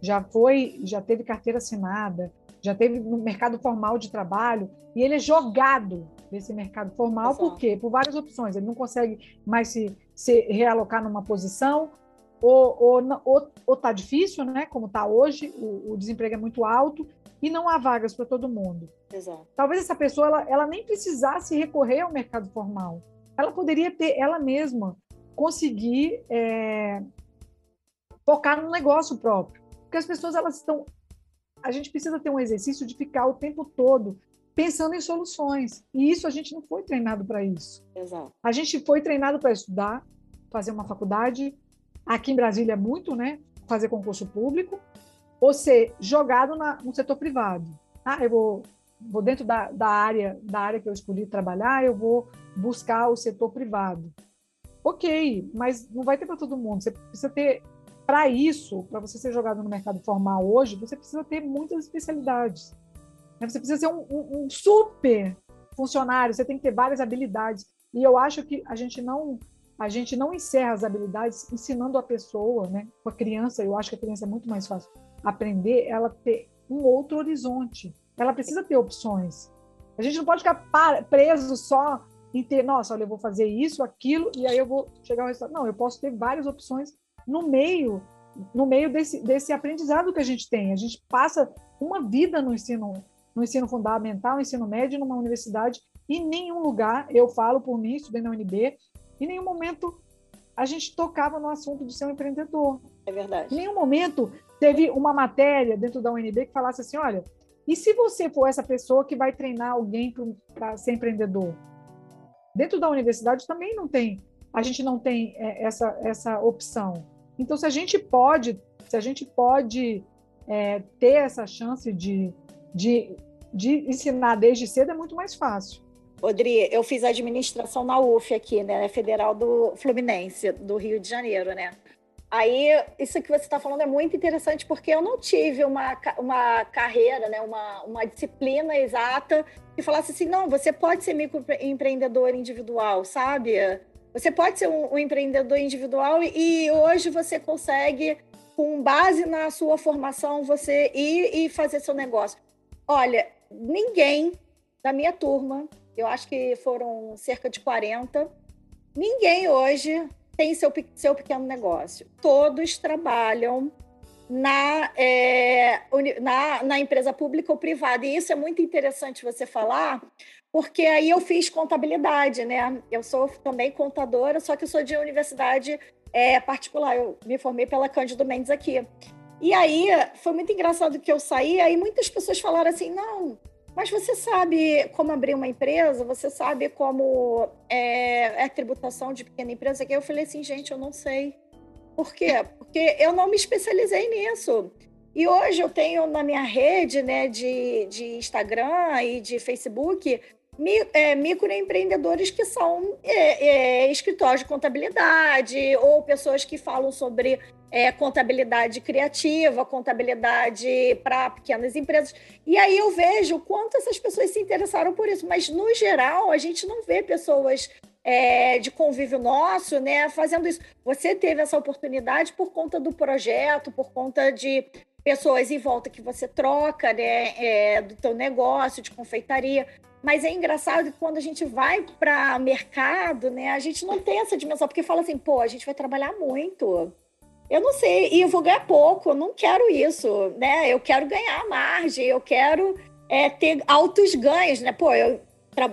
[0.00, 2.32] já foi, já teve carteira assinada,
[2.62, 7.50] já teve no mercado formal de trabalho e ele é jogado desse mercado formal Exato.
[7.50, 7.76] por quê?
[7.76, 8.54] Por várias opções.
[8.54, 11.90] Ele não consegue mais se, se realocar numa posição
[12.40, 14.66] ou, ou, ou, ou tá difícil, né?
[14.66, 17.06] Como está hoje, o, o desemprego é muito alto
[17.40, 18.88] e não há vagas para todo mundo.
[19.12, 19.46] Exato.
[19.54, 23.02] Talvez essa pessoa ela, ela nem precisasse recorrer ao mercado formal.
[23.36, 24.96] Ela poderia ter ela mesma
[25.36, 27.02] conseguir é,
[28.24, 30.84] focar no negócio próprio, porque as pessoas elas estão.
[31.62, 34.18] A gente precisa ter um exercício de ficar o tempo todo
[34.54, 37.84] pensando em soluções e isso a gente não foi treinado para isso.
[37.94, 38.32] Exato.
[38.42, 40.04] A gente foi treinado para estudar,
[40.50, 41.56] fazer uma faculdade.
[42.04, 43.38] Aqui em Brasília é muito, né?
[43.68, 44.80] Fazer concurso público
[45.40, 47.64] ou ser jogado na, no setor privado.
[48.04, 48.62] Ah, eu vou,
[49.00, 53.16] vou dentro da, da, área da área que eu escolhi trabalhar, eu vou buscar o
[53.16, 54.12] setor privado.
[54.82, 56.82] Ok, mas não vai ter para todo mundo.
[56.82, 57.62] Você precisa ter
[58.06, 62.74] para isso, para você ser jogado no mercado formal hoje, você precisa ter muitas especialidades.
[63.38, 63.48] Né?
[63.48, 65.36] Você precisa ser um, um, um super
[65.76, 66.34] funcionário.
[66.34, 67.66] Você tem que ter várias habilidades.
[67.92, 69.38] E eu acho que a gente não
[69.78, 72.88] a gente não encerra as habilidades ensinando a pessoa, né?
[73.04, 74.90] Com a criança, eu acho que a criança é muito mais fácil
[75.24, 77.94] aprender, ela ter um outro horizonte.
[78.16, 79.50] Ela precisa ter opções.
[79.96, 80.66] A gente não pode ficar
[81.08, 84.88] preso só em ter, nossa, olha, eu vou fazer isso, aquilo, e aí eu vou
[85.02, 85.52] chegar ao resultado.
[85.52, 86.92] Não, eu posso ter várias opções
[87.26, 88.02] no meio,
[88.54, 90.72] no meio desse, desse aprendizado que a gente tem.
[90.72, 92.92] A gente passa uma vida no ensino,
[93.34, 97.78] no ensino fundamental, no ensino médio, numa universidade, e em nenhum lugar, eu falo por
[97.78, 98.76] mim, estudei na UNB,
[99.20, 100.00] em nenhum momento
[100.56, 102.80] a gente tocava no assunto de ser um empreendedor.
[103.06, 103.54] É verdade.
[103.54, 107.24] Em nenhum momento teve uma matéria dentro da UNB que falasse assim: olha,
[107.66, 110.14] e se você for essa pessoa que vai treinar alguém
[110.54, 111.54] para ser empreendedor?
[112.54, 116.94] Dentro da universidade também não tem, a gente não tem é, essa, essa opção.
[117.38, 120.02] Então, se a gente pode, se a gente pode
[120.48, 122.32] é, ter essa chance de,
[122.74, 123.14] de,
[123.52, 125.82] de ensinar desde cedo, é muito mais fácil.
[126.20, 131.54] Odri, eu fiz administração na UF aqui, né, Federal do Fluminense, do Rio de Janeiro,
[131.54, 131.70] né?
[132.30, 136.64] Aí, isso que você está falando é muito interessante, porque eu não tive uma, uma
[136.66, 143.02] carreira, né, uma, uma disciplina exata que falasse assim, não, você pode ser microempreendedor individual,
[143.04, 143.54] sabe?
[144.12, 148.18] Você pode ser um, um empreendedor individual e, e hoje você consegue,
[148.54, 152.38] com base na sua formação, você ir e fazer seu negócio.
[152.86, 154.32] Olha, ninguém
[154.82, 158.30] da minha turma, eu acho que foram cerca de 40,
[158.94, 160.06] ninguém hoje
[160.38, 162.06] tem seu, seu pequeno negócio.
[162.22, 163.72] Todos trabalham
[164.30, 165.80] na, é,
[166.20, 168.06] na, na empresa pública ou privada.
[168.06, 170.00] E isso é muito interessante você falar,
[170.52, 172.80] porque aí eu fiz contabilidade, né?
[172.88, 175.78] Eu sou também contadora, só que eu sou de universidade
[176.12, 176.96] é, particular.
[176.96, 178.86] Eu me formei pela Cândido Mendes aqui.
[179.40, 179.88] E aí
[180.22, 183.36] foi muito engraçado que eu saí, aí muitas pessoas falaram assim: não,
[183.78, 186.04] mas você sabe como abrir uma empresa?
[186.04, 189.86] Você sabe como é, é tributação de pequena empresa?
[189.86, 191.36] Que eu falei assim, gente, eu não sei.
[191.94, 192.44] Por quê?
[192.58, 194.72] Porque eu não me especializei nisso.
[195.14, 200.20] E hoje eu tenho na minha rede né, de, de Instagram e de Facebook
[200.92, 207.38] é, microempreendedores que são é, é, escritórios de contabilidade ou pessoas que falam sobre
[207.70, 212.14] é, contabilidade criativa, contabilidade para pequenas empresas.
[212.46, 215.26] E aí eu vejo o quanto essas pessoas se interessaram por isso.
[215.26, 217.70] Mas, no geral, a gente não vê pessoas
[218.02, 220.60] é, de convívio nosso, né, fazendo isso.
[220.84, 224.64] Você teve essa oportunidade por conta do projeto, por conta de
[225.04, 229.66] pessoas em volta que você troca, né, é, do teu negócio de confeitaria.
[230.02, 234.20] Mas é engraçado que quando a gente vai para mercado, né, a gente não tem
[234.20, 236.92] essa dimensão, porque fala assim, pô, a gente vai trabalhar muito.
[237.50, 240.68] Eu não sei, e eu vou ganhar pouco, eu não quero isso, né?
[240.72, 242.74] Eu quero ganhar margem, eu quero
[243.08, 244.72] é, ter altos ganhos, né?
[244.72, 245.20] Pô, eu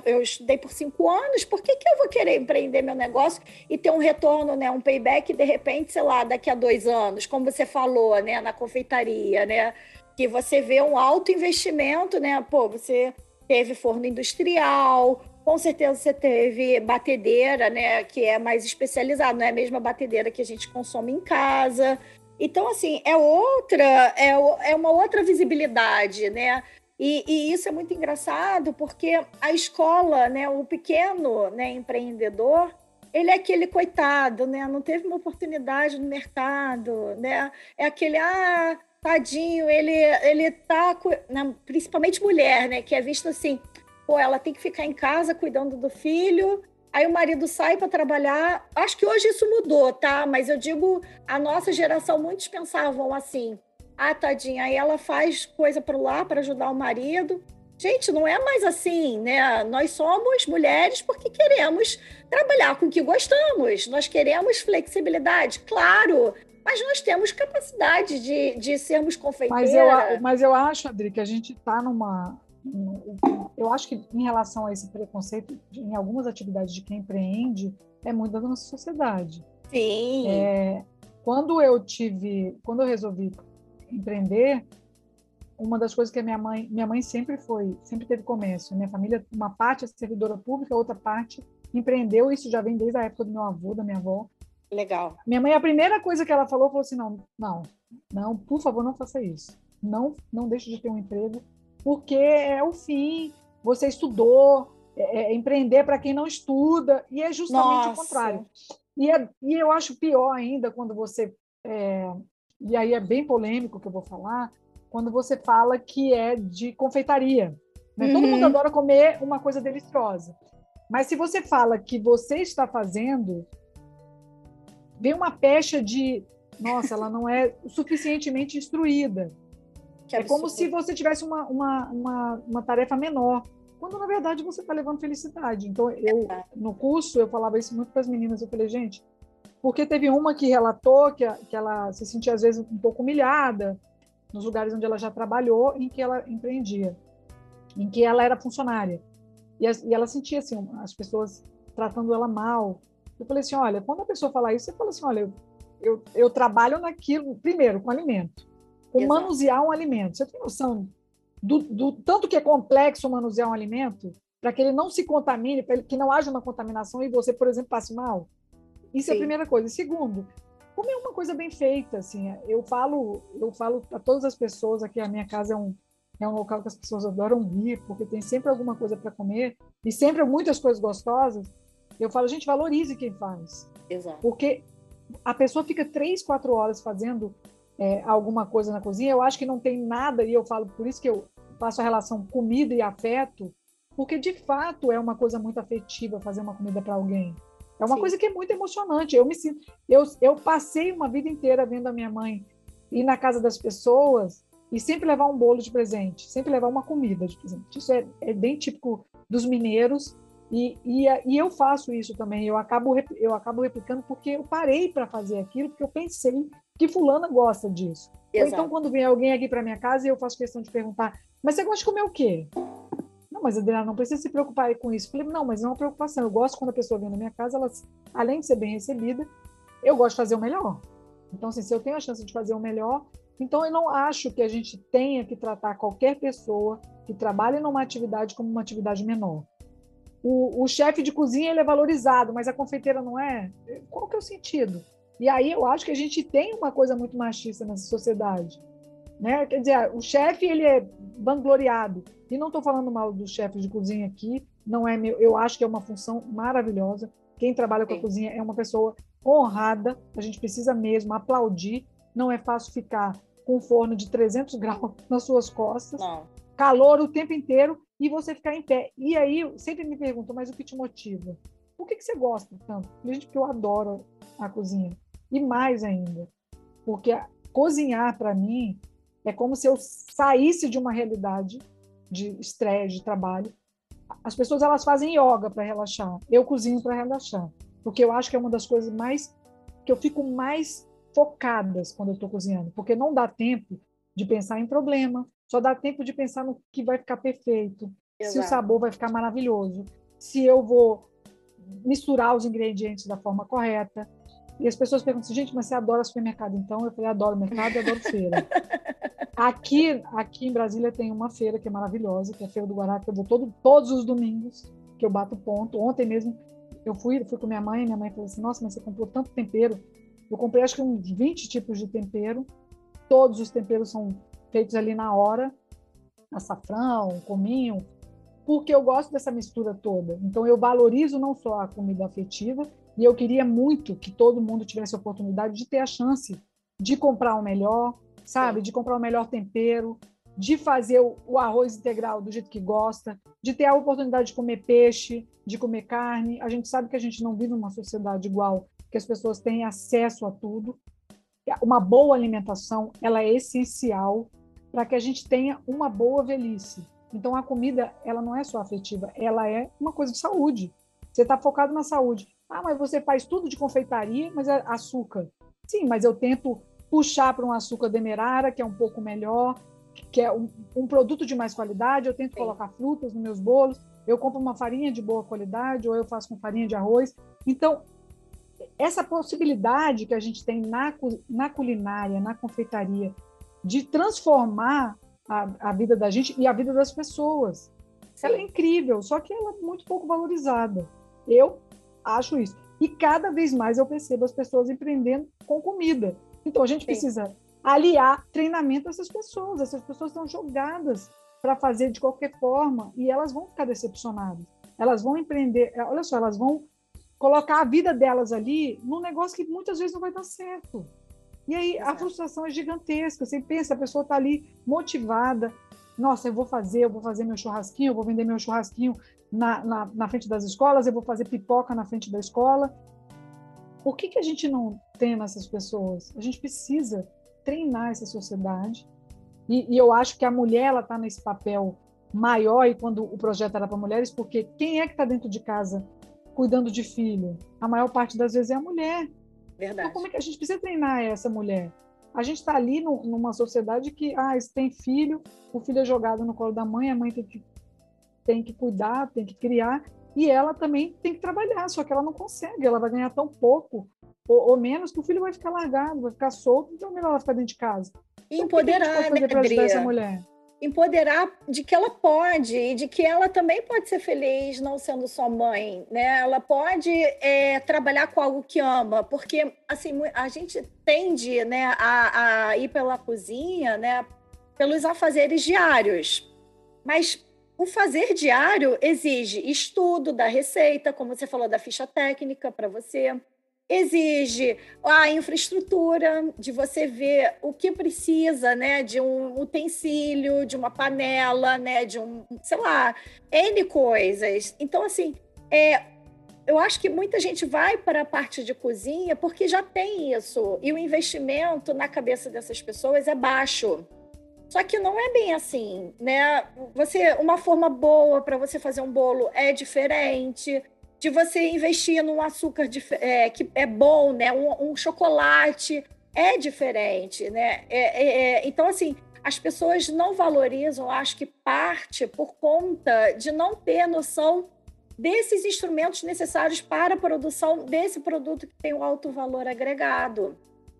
[0.03, 3.77] eu estudei por cinco anos, por que, que eu vou querer empreender meu negócio e
[3.77, 7.45] ter um retorno, né, um payback, de repente, sei lá, daqui a dois anos, como
[7.45, 9.73] você falou, né, na confeitaria, né,
[10.17, 13.13] que você vê um alto investimento, né, pô, você
[13.47, 19.49] teve forno industrial, com certeza você teve batedeira, né, que é mais especializado, não é
[19.49, 21.99] a mesma batedeira que a gente consome em casa.
[22.39, 24.31] Então, assim, é outra, é,
[24.71, 26.63] é uma outra visibilidade, né?
[26.99, 32.73] E, e, isso é muito engraçado porque a escola, né, o pequeno né, empreendedor,
[33.13, 38.79] ele é aquele coitado, né, não teve uma oportunidade no mercado, né, é aquele, ah,
[39.01, 40.97] tadinho, ele, ele tá,
[41.29, 43.59] né, principalmente mulher, né, que é visto assim,
[44.05, 47.87] pô, ela tem que ficar em casa cuidando do filho, aí o marido sai para
[47.87, 48.67] trabalhar.
[48.75, 50.25] Acho que hoje isso mudou, tá?
[50.25, 53.57] Mas eu digo, a nossa geração, muitos pensavam assim,
[53.97, 57.43] ah, tadinha, aí ela faz coisa para lá para ajudar o marido.
[57.77, 59.63] Gente, não é mais assim, né?
[59.65, 63.87] Nós somos mulheres porque queremos trabalhar com o que gostamos.
[63.87, 69.71] Nós queremos flexibilidade, claro, mas nós temos capacidade de, de sermos confeiteiras.
[69.71, 72.39] Mas eu, mas eu acho, Adri, que a gente está numa.
[73.57, 77.73] Eu acho que em relação a esse preconceito, em algumas atividades de quem empreende,
[78.03, 79.45] é muito da nossa sociedade.
[79.69, 80.27] Sim.
[80.27, 80.85] É,
[81.23, 83.31] quando eu tive, quando eu resolvi
[83.91, 84.65] empreender,
[85.57, 88.75] uma das coisas que a minha mãe, minha mãe sempre foi, sempre teve comércio.
[88.75, 92.31] Minha família, uma parte é servidora pública, outra parte empreendeu.
[92.31, 94.27] Isso já vem desde a época do meu avô, da minha avó.
[94.71, 95.15] Legal.
[95.25, 97.63] Minha mãe, a primeira coisa que ela falou, falou assim: não, não,
[98.11, 99.57] não, por favor, não faça isso.
[99.81, 101.41] Não, não deixe de ter um emprego,
[101.85, 103.31] porque é o fim.
[103.63, 107.91] Você estudou, é, é empreender para quem não estuda, e é justamente Nossa.
[107.91, 108.45] o contrário.
[108.97, 112.11] E, é, e eu acho pior ainda quando você é,
[112.59, 114.51] e aí é bem polêmico o que eu vou falar,
[114.89, 117.55] quando você fala que é de confeitaria.
[117.97, 118.07] Né?
[118.07, 118.13] Uhum.
[118.13, 118.47] Todo mundo uhum.
[118.47, 120.35] adora comer uma coisa deliciosa.
[120.89, 123.45] Mas se você fala que você está fazendo,
[124.99, 126.23] vem uma pecha de,
[126.59, 129.33] nossa, ela não é suficientemente instruída.
[130.11, 133.43] É como se você tivesse uma, uma, uma, uma tarefa menor,
[133.79, 135.67] quando na verdade você está levando felicidade.
[135.67, 138.41] Então, eu, no curso, eu falava isso muito para as meninas.
[138.41, 139.03] Eu falei, gente,
[139.61, 143.01] porque teve uma que relatou que, a, que ela se sentia às vezes um pouco
[143.01, 143.79] humilhada
[144.33, 146.95] nos lugares onde ela já trabalhou, em que ela empreendia,
[147.77, 149.01] em que ela era funcionária.
[149.59, 151.43] E, e ela sentia assim, as pessoas
[151.75, 152.81] tratando ela mal.
[153.19, 155.33] Eu falei assim, olha, quando a pessoa fala isso, você fala assim, olha, eu,
[155.81, 158.47] eu, eu trabalho naquilo, primeiro, com alimento,
[158.93, 159.07] Exato.
[159.07, 160.17] manusear um alimento.
[160.17, 160.87] Você tem noção
[161.41, 165.63] do, do tanto que é complexo manusear um alimento para que ele não se contamine,
[165.63, 168.27] para que não haja uma contaminação e você, por exemplo, passe mal?
[168.93, 169.13] Isso Sim.
[169.13, 169.67] é a primeira coisa.
[169.67, 170.27] E segundo,
[170.75, 172.33] comer é uma coisa bem feita, assim.
[172.47, 175.73] Eu falo, eu falo para todas as pessoas aqui, a minha casa é um
[176.19, 179.57] é um local que as pessoas adoram ir, porque tem sempre alguma coisa para comer
[179.83, 181.51] e sempre muitas coisas gostosas.
[181.99, 183.69] Eu falo, gente, valorize quem faz.
[183.89, 184.19] Exato.
[184.21, 184.63] Porque
[185.23, 187.33] a pessoa fica três, quatro horas fazendo
[187.77, 189.11] é, alguma coisa na cozinha.
[189.11, 191.25] Eu acho que não tem nada, e eu falo, por isso que eu
[191.59, 193.53] faço a relação comida e afeto,
[193.95, 197.35] porque de fato é uma coisa muito afetiva fazer uma comida para alguém.
[197.79, 198.01] É uma Sim.
[198.01, 199.15] coisa que é muito emocionante.
[199.15, 202.45] Eu me sinto, eu, eu passei uma vida inteira vendo a minha mãe
[202.91, 206.83] ir na casa das pessoas e sempre levar um bolo de presente, sempre levar uma
[206.83, 207.77] comida de presente.
[207.77, 210.17] Isso é, é bem típico dos mineiros
[210.51, 212.47] e, e, e, eu faço isso também.
[212.47, 216.87] Eu acabo eu acabo replicando porque eu parei para fazer aquilo porque eu pensei que
[216.87, 218.11] fulana gosta disso.
[218.33, 221.63] então quando vem alguém aqui para minha casa eu faço questão de perguntar: mas você
[221.63, 222.47] gosta de comer o quê?
[223.31, 225.11] Não, mas Adriana, não precisa se preocupar com isso.
[225.11, 226.23] falei, não, mas é uma preocupação.
[226.23, 227.69] Eu gosto quando a pessoa vem na minha casa, ela,
[228.13, 229.27] além de ser bem recebida,
[229.83, 230.79] eu gosto de fazer o melhor.
[231.33, 233.05] Então, assim, se eu tenho a chance de fazer o melhor,
[233.39, 237.81] então eu não acho que a gente tenha que tratar qualquer pessoa que trabalhem numa
[237.81, 239.43] atividade como uma atividade menor.
[240.23, 243.51] O, o chefe de cozinha ele é valorizado, mas a confeiteira não é.
[243.89, 244.81] Qual que é o sentido?
[245.19, 248.61] E aí eu acho que a gente tem uma coisa muito machista nessa sociedade.
[249.19, 249.45] Né?
[249.45, 250.85] Quer dizer, o chefe ele é
[251.17, 252.03] vangloriado.
[252.29, 255.57] E não estou falando mal dos chefes de cozinha aqui, não é meu, eu acho
[255.57, 257.11] que é uma função maravilhosa.
[257.37, 257.99] Quem trabalha com Sim.
[257.99, 261.85] a cozinha é uma pessoa honrada, a gente precisa mesmo aplaudir.
[262.15, 266.23] Não é fácil ficar com um forno de 300 graus nas suas costas, não.
[266.57, 268.91] calor o tempo inteiro e você ficar em pé.
[268.97, 271.37] E aí sempre me perguntam, mas o que te motiva?
[271.77, 272.89] Por que, que você gosta tanto?
[273.03, 274.05] Gente, porque eu adoro
[274.39, 274.91] a cozinha.
[275.31, 276.27] E mais ainda,
[276.85, 277.17] porque
[277.51, 278.79] cozinhar para mim
[279.23, 281.59] é como se eu saísse de uma realidade
[282.11, 283.51] de estresse, de trabalho.
[284.23, 286.19] As pessoas elas fazem yoga para relaxar.
[286.29, 287.49] Eu cozinho para relaxar,
[287.83, 289.35] porque eu acho que é uma das coisas mais
[289.85, 293.79] que eu fico mais focadas quando eu estou cozinhando, porque não dá tempo
[294.15, 298.33] de pensar em problema, só dá tempo de pensar no que vai ficar perfeito, Exato.
[298.33, 299.85] se o sabor vai ficar maravilhoso,
[300.19, 301.09] se eu vou
[301.85, 304.09] misturar os ingredientes da forma correta.
[304.59, 306.55] E as pessoas perguntam assim, gente, mas você adora supermercado?
[306.55, 308.47] Então eu falei, adoro mercado e adoro feira.
[309.35, 312.73] Aqui, aqui em Brasília tem uma feira que é maravilhosa, que é a Feira do
[312.73, 314.63] Guará, que eu vou todo, todos os domingos,
[314.97, 315.77] que eu bato ponto.
[315.77, 316.37] Ontem mesmo
[316.85, 319.31] eu fui, fui com minha mãe, minha mãe falou assim, nossa, mas você comprou tanto
[319.31, 319.77] tempero.
[320.31, 322.47] Eu comprei acho que uns 20 tipos de tempero.
[323.09, 324.15] Todos os temperos são
[324.51, 325.53] feitos ali na hora.
[326.33, 327.85] Açafrão, cominho,
[328.45, 330.17] porque eu gosto dessa mistura toda.
[330.23, 332.63] Então eu valorizo não só a comida afetiva,
[332.97, 336.39] e eu queria muito que todo mundo tivesse a oportunidade de ter a chance
[336.79, 338.61] de comprar o melhor, sabe?
[338.61, 339.97] De comprar o melhor tempero,
[340.37, 344.63] de fazer o arroz integral do jeito que gosta, de ter a oportunidade de comer
[344.63, 346.41] peixe, de comer carne.
[346.41, 349.63] A gente sabe que a gente não vive numa sociedade igual, que as pessoas têm
[349.63, 350.77] acesso a tudo.
[351.61, 354.29] Uma boa alimentação, ela é essencial
[354.71, 356.85] para que a gente tenha uma boa velhice.
[357.13, 360.73] Então a comida, ela não é só afetiva, ela é uma coisa de saúde.
[361.13, 362.27] Você está focado na saúde.
[362.49, 365.27] Ah, mas você faz tudo de confeitaria, mas é açúcar.
[365.67, 369.59] Sim, mas eu tento puxar para um açúcar demerara, que é um pouco melhor,
[370.11, 372.07] que é um, um produto de mais qualidade.
[372.07, 372.39] Eu tento Sim.
[372.39, 373.79] colocar frutas nos meus bolos.
[374.05, 377.15] Eu compro uma farinha de boa qualidade ou eu faço com farinha de arroz.
[377.47, 377.81] Então,
[378.77, 380.93] essa possibilidade que a gente tem na,
[381.29, 383.13] na culinária, na confeitaria,
[383.63, 387.71] de transformar a, a vida da gente e a vida das pessoas.
[388.13, 388.27] Sim.
[388.27, 390.87] Ela é incrível, só que ela é muito pouco valorizada.
[391.27, 391.57] Eu
[392.05, 392.55] acho isso.
[392.79, 396.15] E cada vez mais eu percebo as pessoas empreendendo com comida.
[396.45, 396.87] Então a gente Sim.
[396.87, 399.61] precisa aliar treinamento a essas pessoas.
[399.61, 401.09] Essas pessoas estão jogadas
[401.41, 404.45] para fazer de qualquer forma e elas vão ficar decepcionadas.
[404.77, 406.63] Elas vão empreender, é, olha só, elas vão
[407.17, 410.85] colocar a vida delas ali num negócio que muitas vezes não vai dar certo.
[411.47, 411.91] E aí Exato.
[411.91, 413.25] a frustração é gigantesca.
[413.25, 415.53] Você pensa, a pessoa está ali motivada.
[415.97, 418.95] Nossa, eu vou fazer, eu vou fazer meu churrasquinho, eu vou vender meu churrasquinho
[419.35, 422.73] na, na, na frente das escolas, eu vou fazer pipoca na frente da escola.
[423.83, 426.13] Por que, que a gente não treina essas pessoas?
[426.17, 427.07] A gente precisa
[427.43, 428.87] treinar essa sociedade.
[429.47, 431.77] E, e eu acho que a mulher ela está nesse papel
[432.11, 435.39] maior e quando o projeto era para mulheres, porque quem é que está dentro de
[435.39, 435.85] casa
[436.33, 437.37] cuidando de filho?
[437.61, 439.07] A maior parte das vezes é a mulher.
[439.57, 439.87] Verdade.
[439.87, 441.71] Então, como é que a gente precisa treinar essa mulher?
[442.13, 445.21] A gente está ali no, numa sociedade que, ah, tem filho,
[445.53, 447.43] o filho é jogado no colo da mãe, a mãe tem que,
[448.25, 449.83] tem que cuidar, tem que criar,
[450.15, 453.27] e ela também tem que trabalhar, só que ela não consegue, ela vai ganhar tão
[453.27, 453.87] pouco
[454.27, 457.09] ou, ou menos que o filho vai ficar largado, vai ficar solto, então é melhor
[457.09, 457.91] ela ficar dentro de casa.
[458.29, 460.21] Então, empoderar, né, essa mulher?
[460.61, 465.07] Empoderar de que ela pode e de que ela também pode ser feliz não sendo
[465.07, 466.21] só mãe, né?
[466.21, 472.47] Ela pode é, trabalhar com algo que ama, porque assim a gente tende, né, a,
[472.47, 474.05] a ir pela cozinha, né,
[474.57, 476.33] pelos afazeres diários,
[476.83, 477.24] mas
[477.57, 483.15] o fazer diário exige estudo da receita, como você falou, da ficha técnica para você.
[483.67, 490.69] Exige a infraestrutura de você ver o que precisa, né, de um utensílio, de uma
[490.69, 492.93] panela, né, de um, sei lá,
[493.31, 494.55] N coisas.
[494.59, 495.15] Então, assim,
[495.49, 495.81] é,
[496.45, 500.59] eu acho que muita gente vai para a parte de cozinha porque já tem isso.
[500.61, 503.87] E o investimento na cabeça dessas pessoas é baixo.
[504.49, 506.47] Só que não é bem assim, né?
[506.73, 510.63] Você, uma forma boa para você fazer um bolo é diferente
[510.99, 514.31] de você investir num açúcar de, é, que é bom, né?
[514.31, 515.83] Um, um, chocolate
[516.13, 517.65] é diferente, né?
[517.69, 523.31] É, é, é, então, assim, as pessoas não valorizam, acho que parte por conta de
[523.31, 524.49] não ter noção
[524.97, 530.37] desses instrumentos necessários para a produção desse produto que tem um alto valor agregado.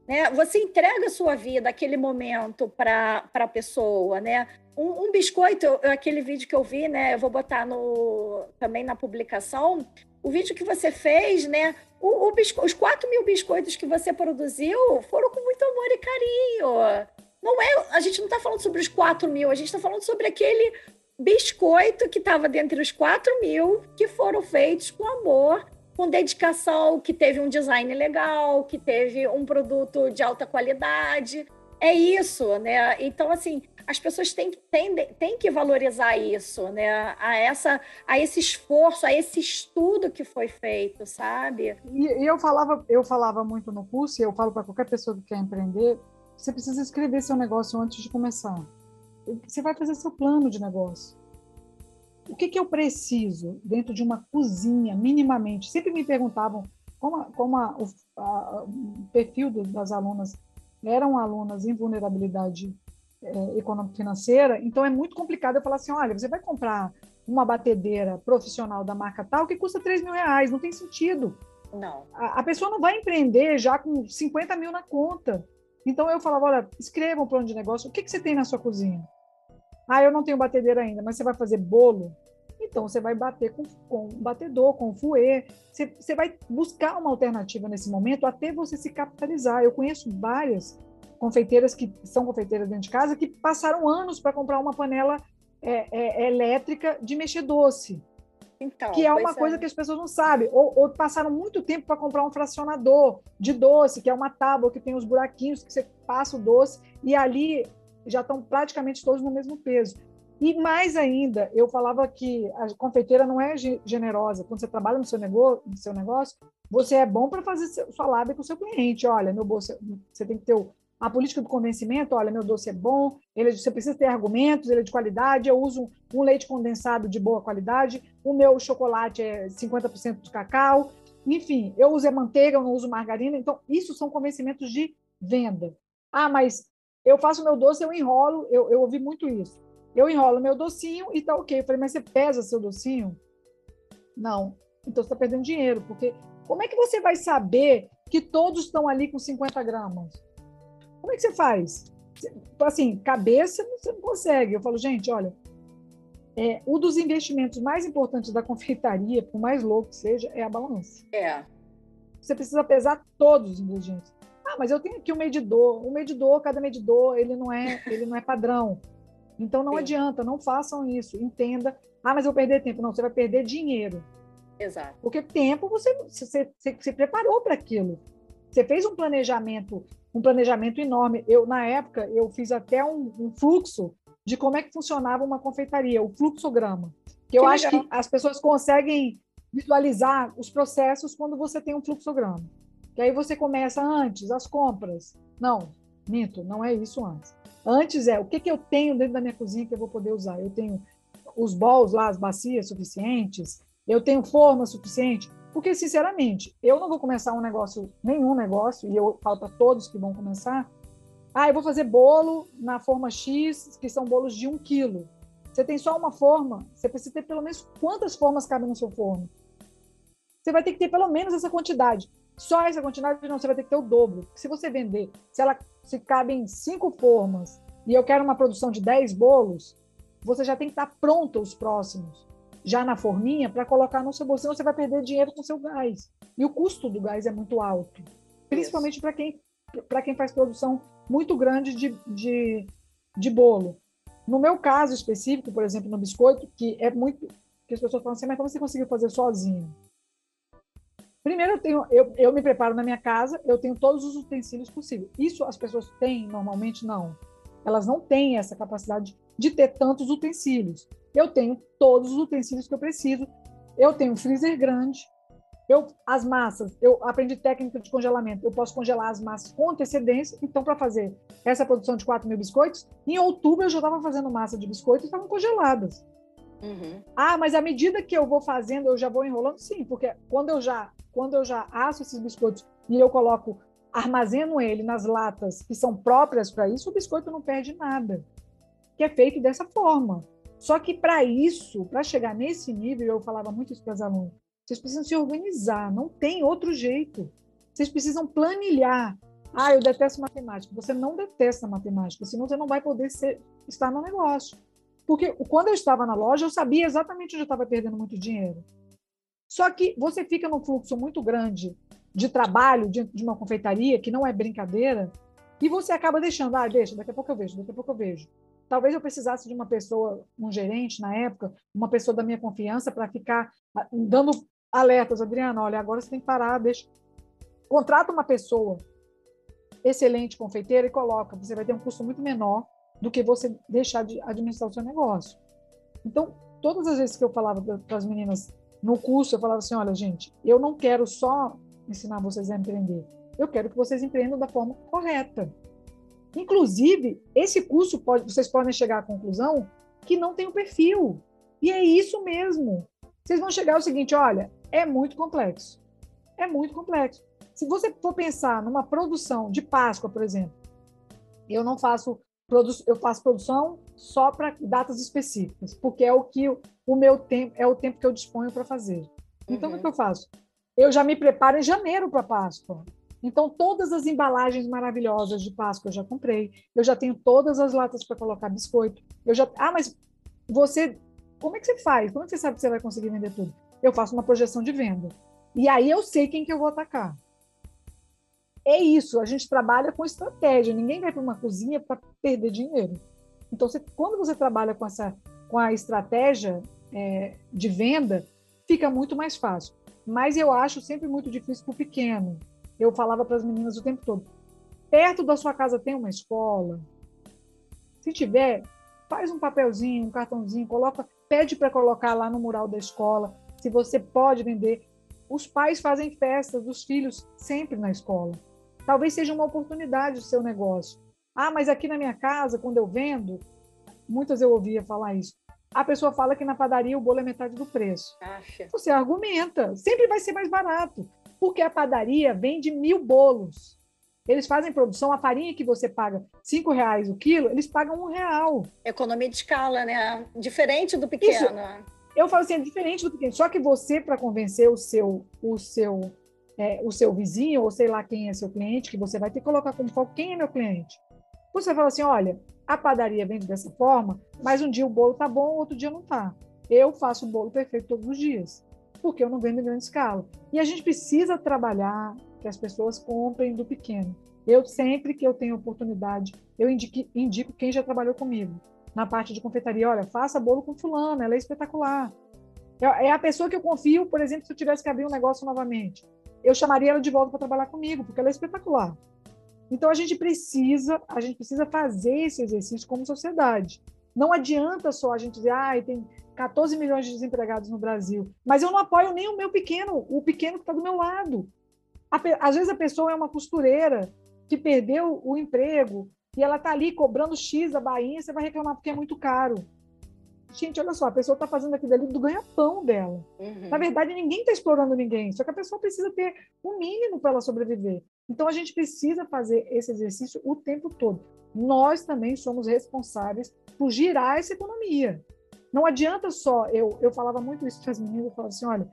[0.08, 0.30] Né?
[0.32, 4.48] Você entrega a sua vida, aquele momento para a pessoa, né?
[4.78, 7.14] Um, um, biscoito, aquele vídeo que eu vi, né?
[7.14, 9.88] Eu vou botar no, também na publicação.
[10.22, 11.76] O vídeo que você fez, né?
[12.00, 14.78] O, o bisco, os 4 mil biscoitos que você produziu
[15.10, 17.08] foram com muito amor e carinho.
[17.42, 20.02] Não é, a gente não está falando sobre os 4 mil, a gente está falando
[20.02, 20.74] sobre aquele
[21.18, 27.14] biscoito que estava dentre os 4 mil que foram feitos com amor com dedicação, que
[27.14, 31.48] teve um design legal, que teve um produto de alta qualidade.
[31.80, 33.02] É isso, né?
[33.02, 37.16] Então, assim, as pessoas têm, têm, têm que valorizar isso, né?
[37.20, 41.78] A, essa, a esse esforço, a esse estudo que foi feito, sabe?
[41.92, 45.16] E, e eu, falava, eu falava muito no curso, e eu falo para qualquer pessoa
[45.16, 46.00] que quer empreender,
[46.36, 48.56] você precisa escrever seu negócio antes de começar.
[49.48, 51.18] Você vai fazer seu plano de negócio
[52.30, 55.70] o que, que eu preciso dentro de uma cozinha, minimamente?
[55.70, 56.64] Sempre me perguntavam
[57.00, 57.86] como, a, como a, o,
[58.18, 60.36] a, o, perfil das alunas
[60.84, 62.76] eram alunas em vulnerabilidade
[63.24, 66.94] é, econômico-financeira, então é muito complicado eu falar assim, olha, você vai comprar
[67.28, 71.36] uma batedeira profissional da marca tal que custa 3 mil reais, não tem sentido.
[71.74, 72.04] Não.
[72.14, 75.44] A, a pessoa não vai empreender já com 50 mil na conta.
[75.86, 78.44] Então eu falava, olha, escreva um plano de negócio, o que, que você tem na
[78.44, 79.04] sua cozinha?
[79.88, 82.12] Ah, eu não tenho batedeira ainda, mas você vai fazer bolo?
[82.60, 85.48] Então você vai bater com, com um batedor, com um fouet.
[85.72, 89.64] Você, você vai buscar uma alternativa nesse momento até você se capitalizar.
[89.64, 90.80] Eu conheço várias
[91.20, 95.18] confeiteiras que são confeiteiras dentro de casa que passaram anos para comprar uma panela
[95.62, 98.02] é, é, é, elétrica de mexer doce.
[98.60, 99.34] Então, que é uma é.
[99.34, 100.50] coisa que as pessoas não sabem.
[100.52, 104.72] Ou, ou passaram muito tempo para comprar um fracionador de doce, que é uma tábua
[104.72, 107.66] que tem os buraquinhos que você passa o doce, e ali
[108.06, 109.96] já estão praticamente todos no mesmo peso.
[110.40, 114.44] E mais ainda, eu falava que a confeiteira não é generosa.
[114.44, 116.38] Quando você trabalha no seu negócio, no seu negócio
[116.70, 119.08] você é bom para fazer sua lábia com o seu cliente.
[119.08, 119.78] Olha, meu doce,
[120.12, 120.56] você tem que ter
[121.00, 122.16] a política do convencimento.
[122.16, 125.50] Olha, meu doce é bom, ele, você precisa ter argumentos, ele é de qualidade.
[125.50, 128.02] Eu uso um leite condensado de boa qualidade.
[128.24, 130.92] O meu chocolate é 50% de cacau.
[131.26, 133.38] Enfim, eu uso a manteiga, eu não uso margarina.
[133.38, 135.76] Então, isso são convencimentos de venda.
[136.12, 136.66] Ah, mas
[137.06, 139.62] eu faço meu doce, eu enrolo, eu, eu ouvi muito isso.
[139.96, 141.60] Eu enrolo meu docinho e tá ok.
[141.60, 143.18] Eu falei, mas você pesa seu docinho?
[144.18, 144.58] Não.
[144.86, 146.14] Então você está perdendo dinheiro, porque
[146.48, 150.24] como é que você vai saber que todos estão ali com 50 gramas?
[151.00, 151.86] Como é que você faz?
[152.60, 154.54] Assim, cabeça você não consegue.
[154.54, 155.36] Eu falo, gente, olha,
[156.36, 160.50] é, um dos investimentos mais importantes da confeitaria, por mais louco que seja, é a
[160.50, 161.06] balança.
[161.12, 161.46] É.
[162.22, 164.12] Você precisa pesar todos os ingredientes.
[164.56, 165.86] Ah, mas eu tenho aqui um medidor.
[165.86, 168.80] O medidor, cada medidor, ele não é, ele não é padrão.
[169.38, 169.80] Então não Sim.
[169.80, 171.18] adianta, não façam isso.
[171.18, 171.78] Entenda.
[172.02, 172.82] Ah, mas eu perder tempo.
[172.82, 174.02] Não, você vai perder dinheiro.
[174.58, 174.96] Exato.
[175.02, 178.00] Porque tempo você você, você, você preparou para aquilo.
[178.50, 179.84] Você fez um planejamento,
[180.14, 181.26] um planejamento enorme.
[181.28, 183.94] Eu na época eu fiz até um, um fluxo
[184.24, 186.94] de como é que funcionava uma confeitaria, o fluxograma.
[187.06, 187.56] Que, que eu legal.
[187.56, 189.20] acho que as pessoas conseguem
[189.52, 192.42] visualizar os processos quando você tem um fluxograma.
[192.96, 195.16] Que aí você começa antes, as compras.
[195.40, 195.70] Não,
[196.08, 197.36] minto, não é isso antes.
[197.66, 200.14] Antes é o que, que eu tenho dentro da minha cozinha que eu vou poder
[200.14, 200.40] usar.
[200.40, 200.82] Eu tenho
[201.36, 205.30] os bowls lá, as bacias suficientes, eu tenho forma suficiente.
[205.52, 209.88] Porque, sinceramente, eu não vou começar um negócio, nenhum negócio, e eu falo para todos
[209.88, 210.70] que vão começar,
[211.34, 215.08] ah, eu vou fazer bolo na forma X, que são bolos de um quilo.
[215.52, 218.90] Você tem só uma forma, você precisa ter pelo menos quantas formas cabem no seu
[218.92, 219.30] forno.
[220.42, 222.10] Você vai ter que ter pelo menos essa quantidade.
[222.38, 224.28] Só essa quantidade, não, você vai ter que ter o dobro.
[224.36, 228.82] Se você vender, se ela se cabem cinco formas e eu quero uma produção de
[228.82, 229.78] 10 bolos,
[230.22, 232.28] você já tem que estar pronto os próximos,
[232.64, 235.60] já na forminha, para colocar no seu bolso, senão você vai perder dinheiro com seu
[235.60, 236.12] gás.
[236.38, 238.02] E o custo do gás é muito alto,
[238.50, 239.40] principalmente para quem,
[240.04, 242.66] quem faz produção muito grande de, de,
[243.16, 243.78] de bolo.
[244.28, 247.28] No meu caso específico, por exemplo, no biscoito, que é muito.
[247.68, 249.72] que as pessoas falam assim, mas como você conseguiu fazer sozinho?
[251.26, 254.70] Primeiro, eu, tenho, eu, eu me preparo na minha casa, eu tenho todos os utensílios
[254.70, 255.10] possíveis.
[255.18, 256.86] Isso as pessoas têm normalmente?
[256.86, 257.18] Não.
[257.66, 260.88] Elas não têm essa capacidade de ter tantos utensílios.
[261.16, 263.28] Eu tenho todos os utensílios que eu preciso.
[263.76, 265.00] Eu tenho um freezer grande.
[265.68, 268.46] Eu, as massas, eu aprendi técnica de congelamento.
[268.46, 270.38] Eu posso congelar as massas com antecedência.
[270.44, 271.12] Então, para fazer
[271.44, 275.06] essa produção de 4 mil biscoitos, em outubro eu já estava fazendo massa de biscoitos
[275.06, 276.06] e estavam congeladas.
[276.62, 277.02] Uhum.
[277.16, 279.60] Ah, mas à medida que eu vou fazendo, eu já vou enrolando?
[279.60, 283.58] Sim, porque quando eu já quando eu já asso esses biscoitos e eu coloco,
[283.92, 288.24] armazeno ele nas latas que são próprias para isso, o biscoito não perde nada.
[288.98, 290.28] Que é feito dessa forma.
[290.60, 294.34] Só que para isso, para chegar nesse nível, eu falava muito isso para as alunas,
[294.66, 297.32] vocês precisam se organizar, não tem outro jeito.
[297.72, 299.18] Vocês precisam planilhar.
[299.54, 300.74] Ah, eu detesto matemática.
[300.74, 304.58] Você não detesta matemática, senão você não vai poder ser, estar no negócio.
[305.06, 308.64] Porque quando eu estava na loja, eu sabia exatamente onde eu estava perdendo muito dinheiro.
[309.48, 311.78] Só que você fica num fluxo muito grande
[312.14, 315.12] de trabalho de, uma confeitaria, que não é brincadeira,
[315.62, 317.96] e você acaba deixando, ah, deixa, daqui a pouco eu vejo, daqui a pouco eu
[317.96, 318.28] vejo.
[318.68, 322.92] Talvez eu precisasse de uma pessoa, um gerente na época, uma pessoa da minha confiança
[322.92, 324.32] para ficar ah, dando
[324.72, 326.88] alertas, Adriana, olha, agora você tem que parar, deixa.
[327.70, 328.78] Contrata uma pessoa
[329.84, 332.66] excelente confeiteira e coloca, você vai ter um custo muito menor
[333.02, 335.38] do que você deixar de administrar o seu negócio.
[336.06, 339.76] Então, todas as vezes que eu falava para as meninas no curso, eu falava assim,
[339.76, 343.06] olha, gente, eu não quero só ensinar vocês a empreender,
[343.38, 345.54] eu quero que vocês empreendam da forma correta.
[346.36, 349.70] Inclusive, esse curso pode, vocês podem chegar à conclusão
[350.02, 351.22] que não tem o um perfil.
[351.62, 352.86] E é isso mesmo.
[353.24, 355.82] Vocês vão chegar ao seguinte, olha, é muito complexo.
[356.38, 357.24] É muito complexo.
[357.54, 360.54] Se você for pensar numa produção de Páscoa, por exemplo,
[361.50, 362.20] eu não faço
[362.86, 367.66] eu faço produção só para datas específicas, porque é o que o meu tempo é
[367.66, 369.10] o tempo que eu disponho para fazer.
[369.50, 369.78] Então uhum.
[369.78, 370.30] o que eu faço?
[370.78, 372.84] Eu já me preparo em janeiro para Páscoa.
[373.24, 376.52] Então, todas as embalagens maravilhosas de Páscoa eu já comprei.
[376.76, 379.02] Eu já tenho todas as latas para colocar biscoito.
[379.26, 379.50] Eu já.
[379.58, 379.98] Ah, mas
[380.48, 381.00] você.
[381.42, 382.12] Como é que você faz?
[382.12, 383.52] Como é que você sabe que você vai conseguir vender tudo?
[383.82, 385.10] Eu faço uma projeção de venda.
[385.56, 387.18] E aí eu sei quem que eu vou atacar.
[388.66, 390.74] É isso, a gente trabalha com estratégia.
[390.74, 392.94] Ninguém vai para uma cozinha para perder dinheiro.
[393.52, 395.16] Então, você, quando você trabalha com, essa,
[395.48, 396.62] com a estratégia
[396.92, 398.26] é, de venda,
[398.68, 399.74] fica muito mais fácil.
[400.06, 402.40] Mas eu acho sempre muito difícil para o pequeno
[402.80, 404.26] eu falava para as meninas o tempo todo:
[404.90, 406.80] perto da sua casa tem uma escola?
[408.02, 408.64] Se tiver,
[409.10, 413.36] faz um papelzinho, um cartãozinho, coloca, pede para colocar lá no mural da escola.
[413.58, 414.86] Se você pode vender,
[415.30, 418.34] os pais fazem festas dos filhos sempre na escola.
[418.86, 421.00] Talvez seja uma oportunidade o seu negócio.
[421.36, 423.40] Ah, mas aqui na minha casa, quando eu vendo,
[424.08, 425.34] muitas eu ouvia falar isso.
[425.74, 428.16] A pessoa fala que na padaria o bolo é metade do preço.
[428.22, 428.68] Acha.
[428.72, 431.06] Você argumenta, sempre vai ser mais barato
[431.40, 433.80] porque a padaria vende mil bolos.
[434.28, 438.08] Eles fazem produção, a farinha que você paga cinco reais o quilo, eles pagam um
[438.08, 438.64] real.
[438.84, 440.26] Economia de escala, né?
[440.36, 441.32] Diferente do pequeno.
[441.32, 441.86] Isso.
[442.16, 443.34] Eu falo assim, é diferente do pequeno.
[443.34, 446.02] Só que você, para convencer o seu, o seu,
[446.58, 449.40] é, o seu vizinho, ou sei lá quem é seu cliente, que você vai ter
[449.40, 451.00] que colocar como foco quem é meu cliente.
[451.54, 455.28] Você fala assim, olha, a padaria vende dessa forma, mas um dia o bolo tá
[455.28, 456.36] bom, outro dia não tá.
[456.70, 458.66] Eu faço o bolo perfeito todos os dias
[459.06, 460.26] porque eu não vendo em grande escala.
[460.52, 464.16] E a gente precisa trabalhar que as pessoas comprem do pequeno.
[464.48, 468.60] Eu sempre que eu tenho oportunidade, eu indico, indico quem já trabalhou comigo
[468.96, 469.88] na parte de confeitaria.
[469.88, 472.12] Olha, faça bolo com fulano, ela é espetacular.
[472.82, 475.12] É, é a pessoa que eu confio, por exemplo, se eu tivesse que abrir um
[475.12, 476.04] negócio novamente,
[476.46, 478.96] eu chamaria ela de volta para trabalhar comigo, porque ela é espetacular.
[479.70, 483.82] Então a gente precisa, a gente precisa fazer esse exercício como sociedade.
[484.16, 488.62] Não adianta só a gente dizer, ah, tem 14 milhões de desempregados no Brasil, mas
[488.62, 491.50] eu não apoio nem o meu pequeno, o pequeno que está do meu lado.
[492.40, 494.14] Às vezes a pessoa é uma costureira
[494.48, 498.76] que perdeu o emprego e ela está ali cobrando X da Bahia, você vai reclamar
[498.76, 499.56] porque é muito caro.
[500.56, 503.26] Gente, olha só, a pessoa está fazendo aquilo ali do ganha-pão dela.
[503.38, 503.70] Uhum.
[503.70, 506.34] Na verdade, ninguém está explorando ninguém, só que a pessoa precisa ter
[506.64, 508.02] o um mínimo para ela sobreviver.
[508.30, 511.20] Então, a gente precisa fazer esse exercício o tempo todo.
[511.54, 515.24] Nós também somos responsáveis por girar essa economia.
[515.74, 518.90] Não adianta só, eu, eu falava muito isso para as meninas, eu falava assim, olha,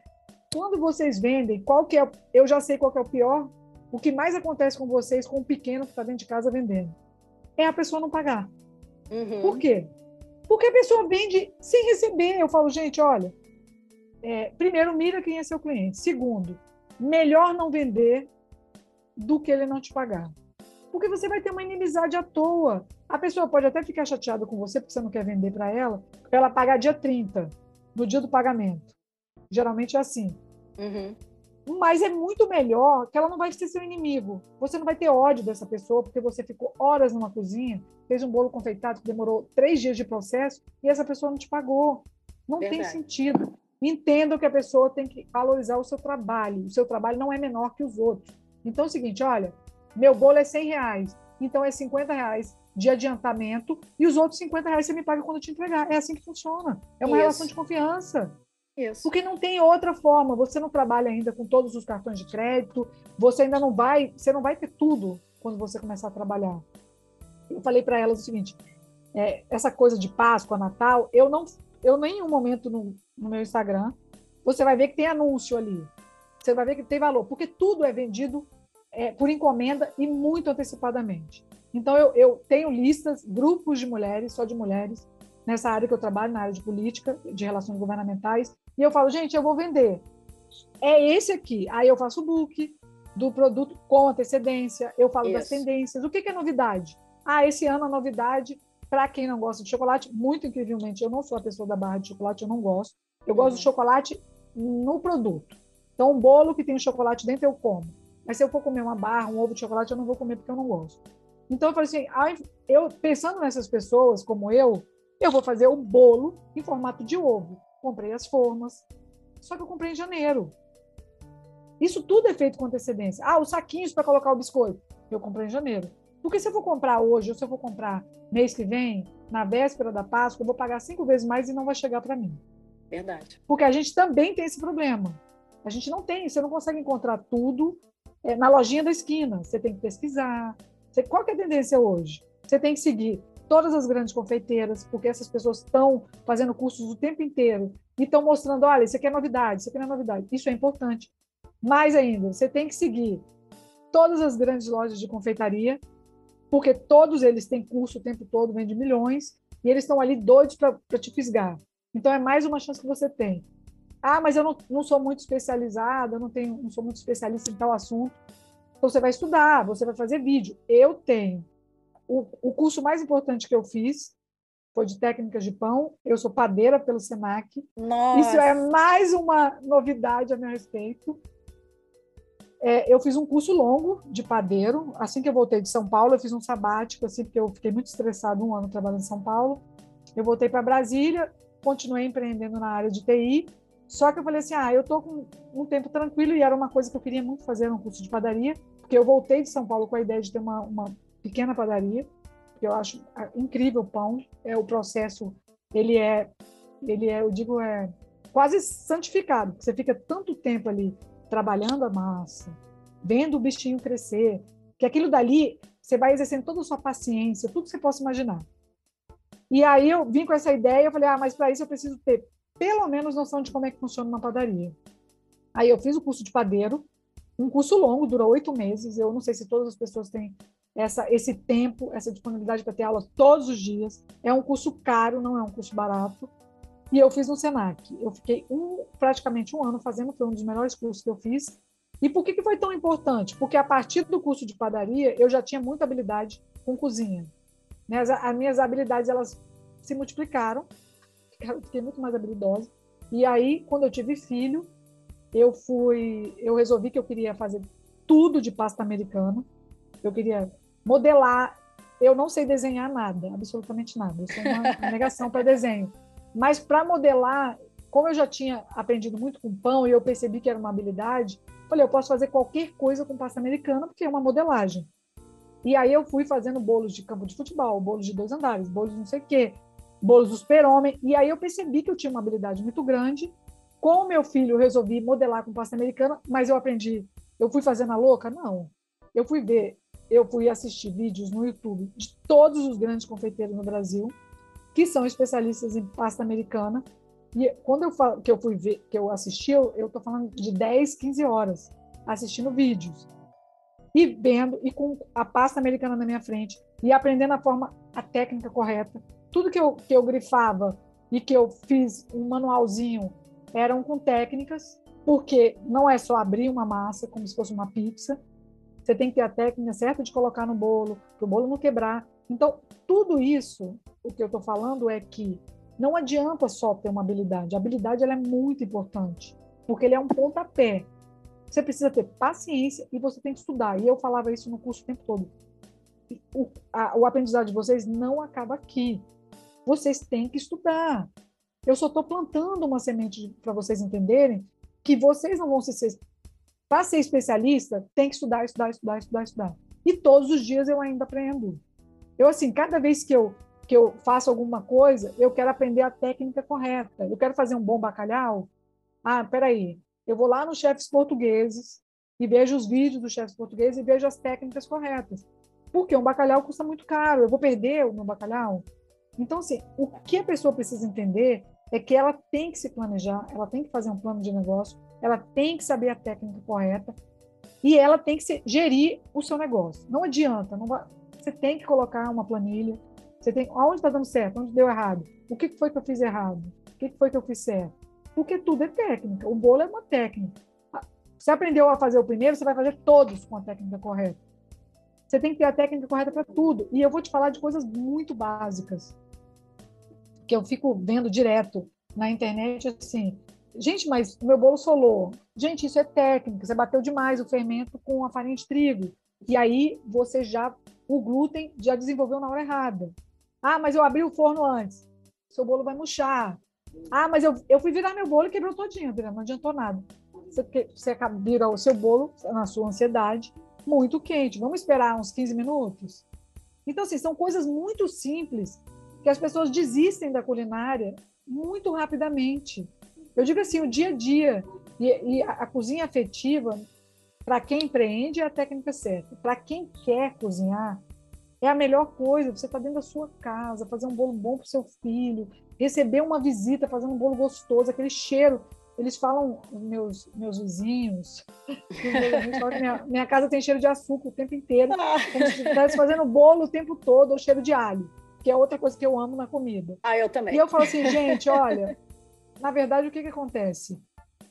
[0.52, 3.48] quando vocês vendem, qual que é, eu já sei qual que é o pior,
[3.92, 6.92] o que mais acontece com vocês, com o pequeno que está dentro de casa vendendo,
[7.56, 8.50] é a pessoa não pagar.
[9.10, 9.42] Uhum.
[9.42, 9.86] Por quê?
[10.52, 12.38] Porque a pessoa vende sem receber.
[12.38, 13.32] Eu falo, gente, olha,
[14.22, 15.96] é, primeiro, mira quem é seu cliente.
[15.96, 16.60] Segundo,
[17.00, 18.28] melhor não vender
[19.16, 20.30] do que ele não te pagar.
[20.90, 22.86] Porque você vai ter uma inimizade à toa.
[23.08, 26.04] A pessoa pode até ficar chateada com você porque você não quer vender para ela,
[26.28, 27.48] para ela pagar dia 30,
[27.96, 28.94] no dia do pagamento.
[29.50, 30.36] Geralmente é assim.
[30.78, 31.16] Uhum.
[31.68, 34.42] Mas é muito melhor que ela não vai ser seu inimigo.
[34.60, 38.30] Você não vai ter ódio dessa pessoa porque você ficou horas numa cozinha, fez um
[38.30, 42.04] bolo confeitado que demorou três dias de processo e essa pessoa não te pagou.
[42.48, 42.82] Não Verdade.
[42.82, 43.54] tem sentido.
[43.80, 46.66] Entenda que a pessoa tem que valorizar o seu trabalho.
[46.66, 48.36] O seu trabalho não é menor que os outros.
[48.64, 49.52] Então é o seguinte, olha,
[49.94, 54.68] meu bolo é 100 reais, então é 50 reais de adiantamento e os outros 50
[54.68, 55.90] reais você me paga quando eu te entregar.
[55.90, 56.80] É assim que funciona.
[56.98, 57.22] É uma Isso.
[57.22, 58.32] relação de confiança.
[58.76, 59.02] Isso.
[59.02, 60.34] Porque não tem outra forma.
[60.36, 62.86] Você não trabalha ainda com todos os cartões de crédito.
[63.18, 66.60] Você ainda não vai, você não vai ter tudo quando você começar a trabalhar.
[67.50, 68.56] Eu falei para elas o seguinte:
[69.14, 71.44] é, essa coisa de Páscoa, Natal, eu não,
[71.84, 73.92] eu nenhum momento no, no meu Instagram
[74.44, 75.86] você vai ver que tem anúncio ali.
[76.38, 78.46] Você vai ver que tem valor, porque tudo é vendido
[78.90, 81.44] é, por encomenda e muito antecipadamente.
[81.72, 85.08] Então, eu, eu tenho listas, grupos de mulheres, só de mulheres,
[85.46, 89.10] nessa área que eu trabalho, na área de política, de relações governamentais, e eu falo,
[89.10, 90.00] gente, eu vou vender.
[90.80, 91.68] É esse aqui.
[91.70, 92.74] Aí eu faço o book
[93.14, 95.38] do produto com antecedência, eu falo Isso.
[95.38, 96.02] das tendências.
[96.02, 96.98] O que, que é novidade?
[97.24, 101.22] Ah, esse ano a novidade, para quem não gosta de chocolate, muito incrivelmente, eu não
[101.22, 102.96] sou a pessoa da barra de chocolate, eu não gosto.
[103.26, 103.56] Eu gosto uhum.
[103.58, 104.22] de chocolate
[104.56, 105.56] no produto.
[105.94, 107.86] Então, um bolo que tem chocolate dentro eu como.
[108.26, 110.36] Mas se eu for comer uma barra, um ovo de chocolate, eu não vou comer
[110.36, 111.00] porque eu não gosto.
[111.50, 112.06] Então, eu falei assim,
[112.68, 114.82] eu pensando nessas pessoas como eu,
[115.20, 117.60] eu vou fazer o bolo em formato de ovo.
[117.82, 118.86] Comprei as formas.
[119.40, 120.52] Só que eu comprei em janeiro.
[121.80, 123.24] Isso tudo é feito com antecedência.
[123.26, 124.80] Ah, os saquinhos para colocar o biscoito.
[125.10, 125.90] Eu comprei em janeiro.
[126.22, 129.44] Porque se eu for comprar hoje, ou se eu for comprar mês que vem, na
[129.44, 132.38] véspera da Páscoa, eu vou pagar cinco vezes mais e não vai chegar para mim.
[132.88, 133.42] Verdade.
[133.48, 135.12] Porque a gente também tem esse problema.
[135.64, 137.76] A gente não tem, você não consegue encontrar tudo
[138.22, 139.42] é, na lojinha da esquina.
[139.42, 140.56] Você tem que pesquisar.
[140.90, 142.24] Você, qual é a tendência hoje?
[142.46, 143.20] Você tem que seguir
[143.52, 148.22] todas as grandes confeiteiras, porque essas pessoas estão fazendo cursos o tempo inteiro e estão
[148.22, 150.26] mostrando, olha, isso aqui é novidade, isso aqui não é novidade.
[150.32, 151.12] Isso é importante.
[151.62, 153.20] Mais ainda, você tem que seguir
[153.92, 155.78] todas as grandes lojas de confeitaria,
[156.50, 160.56] porque todos eles têm curso o tempo todo, vende milhões, e eles estão ali doidos
[160.56, 161.60] para te fisgar.
[161.94, 163.44] Então é mais uma chance que você tem.
[164.02, 167.50] Ah, mas eu não, não sou muito especializada, eu não, tenho, não sou muito especialista
[167.50, 168.14] em tal assunto.
[168.78, 170.56] Então você vai estudar, você vai fazer vídeo.
[170.66, 171.44] Eu tenho.
[172.12, 174.14] O, o curso mais importante que eu fiz
[174.74, 175.94] foi de técnicas de pão.
[176.04, 177.48] Eu sou padeira pelo SENAC.
[177.74, 178.20] Nossa.
[178.20, 181.18] Isso é mais uma novidade a meu respeito.
[182.60, 184.92] É, eu fiz um curso longo de padeiro.
[184.96, 187.72] Assim que eu voltei de São Paulo, eu fiz um sabático, assim, porque eu fiquei
[187.72, 189.62] muito estressado um ano trabalhando em São Paulo.
[190.14, 191.32] Eu voltei para Brasília,
[191.64, 193.46] continuei empreendendo na área de TI.
[193.88, 196.68] Só que eu falei assim, ah, eu tô com um tempo tranquilo e era uma
[196.68, 199.66] coisa que eu queria muito fazer, um curso de padaria, porque eu voltei de São
[199.66, 202.06] Paulo com a ideia de ter uma, uma pequena padaria,
[202.58, 205.34] que eu acho ah, incrível o pão, é o processo,
[205.74, 206.30] ele é,
[206.82, 207.92] ele é, eu digo, é
[208.32, 210.96] quase santificado, você fica tanto tempo ali
[211.30, 212.56] trabalhando a massa,
[213.02, 214.42] vendo o bichinho crescer,
[214.78, 218.40] que aquilo dali você vai exercendo toda a sua paciência, tudo que você possa imaginar.
[219.50, 221.98] E aí eu vim com essa ideia, eu falei, ah, mas para isso eu preciso
[221.98, 222.24] ter
[222.58, 224.74] pelo menos noção de como é que funciona uma padaria.
[225.52, 226.84] Aí eu fiz o curso de padeiro,
[227.38, 228.96] um curso longo, durou oito meses.
[228.96, 230.34] Eu não sei se todas as pessoas têm
[230.74, 234.04] essa, esse tempo, essa disponibilidade para ter aula todos os dias.
[234.22, 236.28] É um curso caro, não é um curso barato.
[236.90, 237.96] E eu fiz no Senac.
[238.00, 241.60] Eu fiquei um, praticamente um ano fazendo, foi um dos melhores cursos que eu fiz.
[242.00, 243.36] E por que, que foi tão importante?
[243.36, 247.26] Porque a partir do curso de padaria, eu já tinha muita habilidade com cozinha.
[247.88, 247.98] Né?
[247.98, 249.40] As, as minhas habilidades elas
[249.80, 250.64] se multiplicaram.
[251.40, 252.70] Eu fiquei muito mais habilidosa.
[253.10, 254.66] E aí, quando eu tive filho,
[255.34, 257.60] eu fui, eu resolvi que eu queria fazer
[258.06, 259.44] tudo de pasta americana.
[260.02, 260.50] Eu queria
[260.84, 261.58] modelar.
[262.00, 264.14] Eu não sei desenhar nada, absolutamente nada.
[264.20, 265.92] Eu sou uma negação para desenho.
[266.34, 267.58] Mas para modelar,
[267.90, 271.40] como eu já tinha aprendido muito com pão e eu percebi que era uma habilidade,
[271.68, 274.88] falei, eu posso fazer qualquer coisa com pasta americana, porque é uma modelagem.
[275.64, 278.90] E aí eu fui fazendo bolos de campo de futebol, bolos de dois andares, bolos
[278.90, 279.54] de não sei o quê,
[280.00, 280.98] bolos do super-homem.
[281.02, 283.32] E aí eu percebi que eu tinha uma habilidade muito grande.
[283.80, 287.06] Com o meu filho, eu resolvi modelar com pasta americana, mas eu aprendi.
[287.38, 288.30] Eu fui fazendo a louca?
[288.30, 288.68] Não.
[289.14, 289.78] Eu fui ver,
[290.10, 294.08] eu fui assistir vídeos no YouTube de todos os grandes confeiteiros no Brasil
[294.74, 296.82] que são especialistas em pasta americana.
[297.36, 300.52] E quando eu falo que eu fui ver, que eu assisti, eu estou falando de
[300.52, 301.72] 10, 15 horas
[302.06, 303.08] assistindo vídeos
[303.94, 308.02] e vendo e com a pasta americana na minha frente e aprendendo a forma, a
[308.02, 309.00] técnica correta.
[309.30, 310.78] Tudo que eu, que eu grifava
[311.10, 313.12] e que eu fiz um manualzinho
[313.54, 318.20] eram com técnicas, porque não é só abrir uma massa como se fosse uma pizza.
[318.82, 321.58] Você tem que ter a técnica certa de colocar no bolo, para o bolo não
[321.58, 322.06] quebrar.
[322.28, 325.40] Então, tudo isso, o que eu estou falando é que
[325.78, 327.54] não adianta só ter uma habilidade.
[327.54, 330.84] A habilidade ela é muito importante, porque ele é um pontapé.
[331.48, 333.80] Você precisa ter paciência e você tem que estudar.
[333.80, 335.30] E eu falava isso no curso o tempo todo.
[336.34, 339.02] O, a, o aprendizado de vocês não acaba aqui.
[339.66, 341.08] Vocês têm que estudar.
[341.66, 344.46] Eu só estou plantando uma semente para vocês entenderem
[344.82, 345.98] que vocês não vão ser.
[346.72, 349.56] Para ser especialista, tem que estudar, estudar, estudar, estudar, estudar.
[349.84, 351.60] E todos os dias eu ainda aprendo.
[352.16, 353.34] Eu, assim, cada vez que eu,
[353.68, 357.04] que eu faço alguma coisa, eu quero aprender a técnica correta.
[357.04, 358.48] Eu quero fazer um bom bacalhau.
[359.04, 359.78] Ah, peraí.
[360.06, 361.82] Eu vou lá nos chefes portugueses
[362.18, 365.28] e vejo os vídeos dos chefes portugueses e vejo as técnicas corretas.
[365.70, 367.24] Porque um bacalhau custa muito caro.
[367.24, 368.64] Eu vou perder o meu bacalhau?
[369.18, 373.26] Então, assim, o que a pessoa precisa entender é que ela tem que se planejar,
[373.30, 376.94] ela tem que fazer um plano de negócio, ela tem que saber a técnica correta
[377.62, 379.84] E ela tem que gerir o seu negócio.
[379.90, 380.84] Não adianta, não vai,
[381.18, 382.78] você tem que colocar uma planilha.
[383.20, 386.00] Você tem, aonde está dando certo, onde deu errado, o que foi que eu fiz
[386.00, 386.42] errado,
[386.74, 387.72] o que foi que eu fiz certo.
[388.14, 389.28] Porque tudo é técnica.
[389.28, 390.40] O bolo é uma técnica.
[391.16, 394.18] Você aprendeu a fazer o primeiro, você vai fazer todos com a técnica correta.
[395.06, 396.68] Você tem que ter a técnica correta para tudo.
[396.72, 398.96] E eu vou te falar de coisas muito básicas
[400.26, 403.16] que eu fico vendo direto na internet assim.
[403.56, 405.12] Gente, mas o meu bolo solou.
[405.36, 406.46] Gente, isso é técnica.
[406.46, 408.92] Você bateu demais o fermento com a farinha de trigo.
[409.28, 410.54] E aí você já,
[410.88, 412.90] o glúten já desenvolveu na hora errada.
[413.42, 414.88] Ah, mas eu abri o forno antes.
[415.28, 416.38] Seu bolo vai murchar.
[416.90, 419.82] Ah, mas eu, eu fui virar meu bolo e quebrou todinho, não adiantou nada.
[420.30, 420.42] Você,
[420.74, 423.32] você vira o seu bolo na sua ansiedade
[423.66, 424.38] muito quente.
[424.38, 426.06] Vamos esperar uns 15 minutos?
[426.66, 428.60] Então, assim, são coisas muito simples
[429.02, 430.94] que as pessoas desistem da culinária
[431.26, 432.68] muito rapidamente.
[433.16, 434.44] Eu digo assim, o dia a dia
[434.78, 436.58] e, e a, a cozinha afetiva,
[437.24, 439.14] para quem empreende, é a técnica certa.
[439.16, 440.80] Para quem quer cozinhar,
[441.40, 442.30] é a melhor coisa.
[442.30, 446.00] Você está dentro da sua casa, fazer um bolo bom para o seu filho, receber
[446.00, 448.40] uma visita, fazer um bolo gostoso, aquele cheiro.
[448.78, 451.26] Eles falam, meus, meus vizinhos,
[452.58, 454.72] minha, minha, casa tem cheiro de açúcar o tempo inteiro,
[455.12, 457.90] como se estivesse fazendo bolo o tempo todo, ou cheiro de alho,
[458.24, 459.76] que é outra coisa que eu amo na comida.
[459.82, 460.34] Ah, eu também.
[460.34, 461.76] E eu falo assim, gente, olha,
[462.42, 463.80] na verdade, o que, que acontece?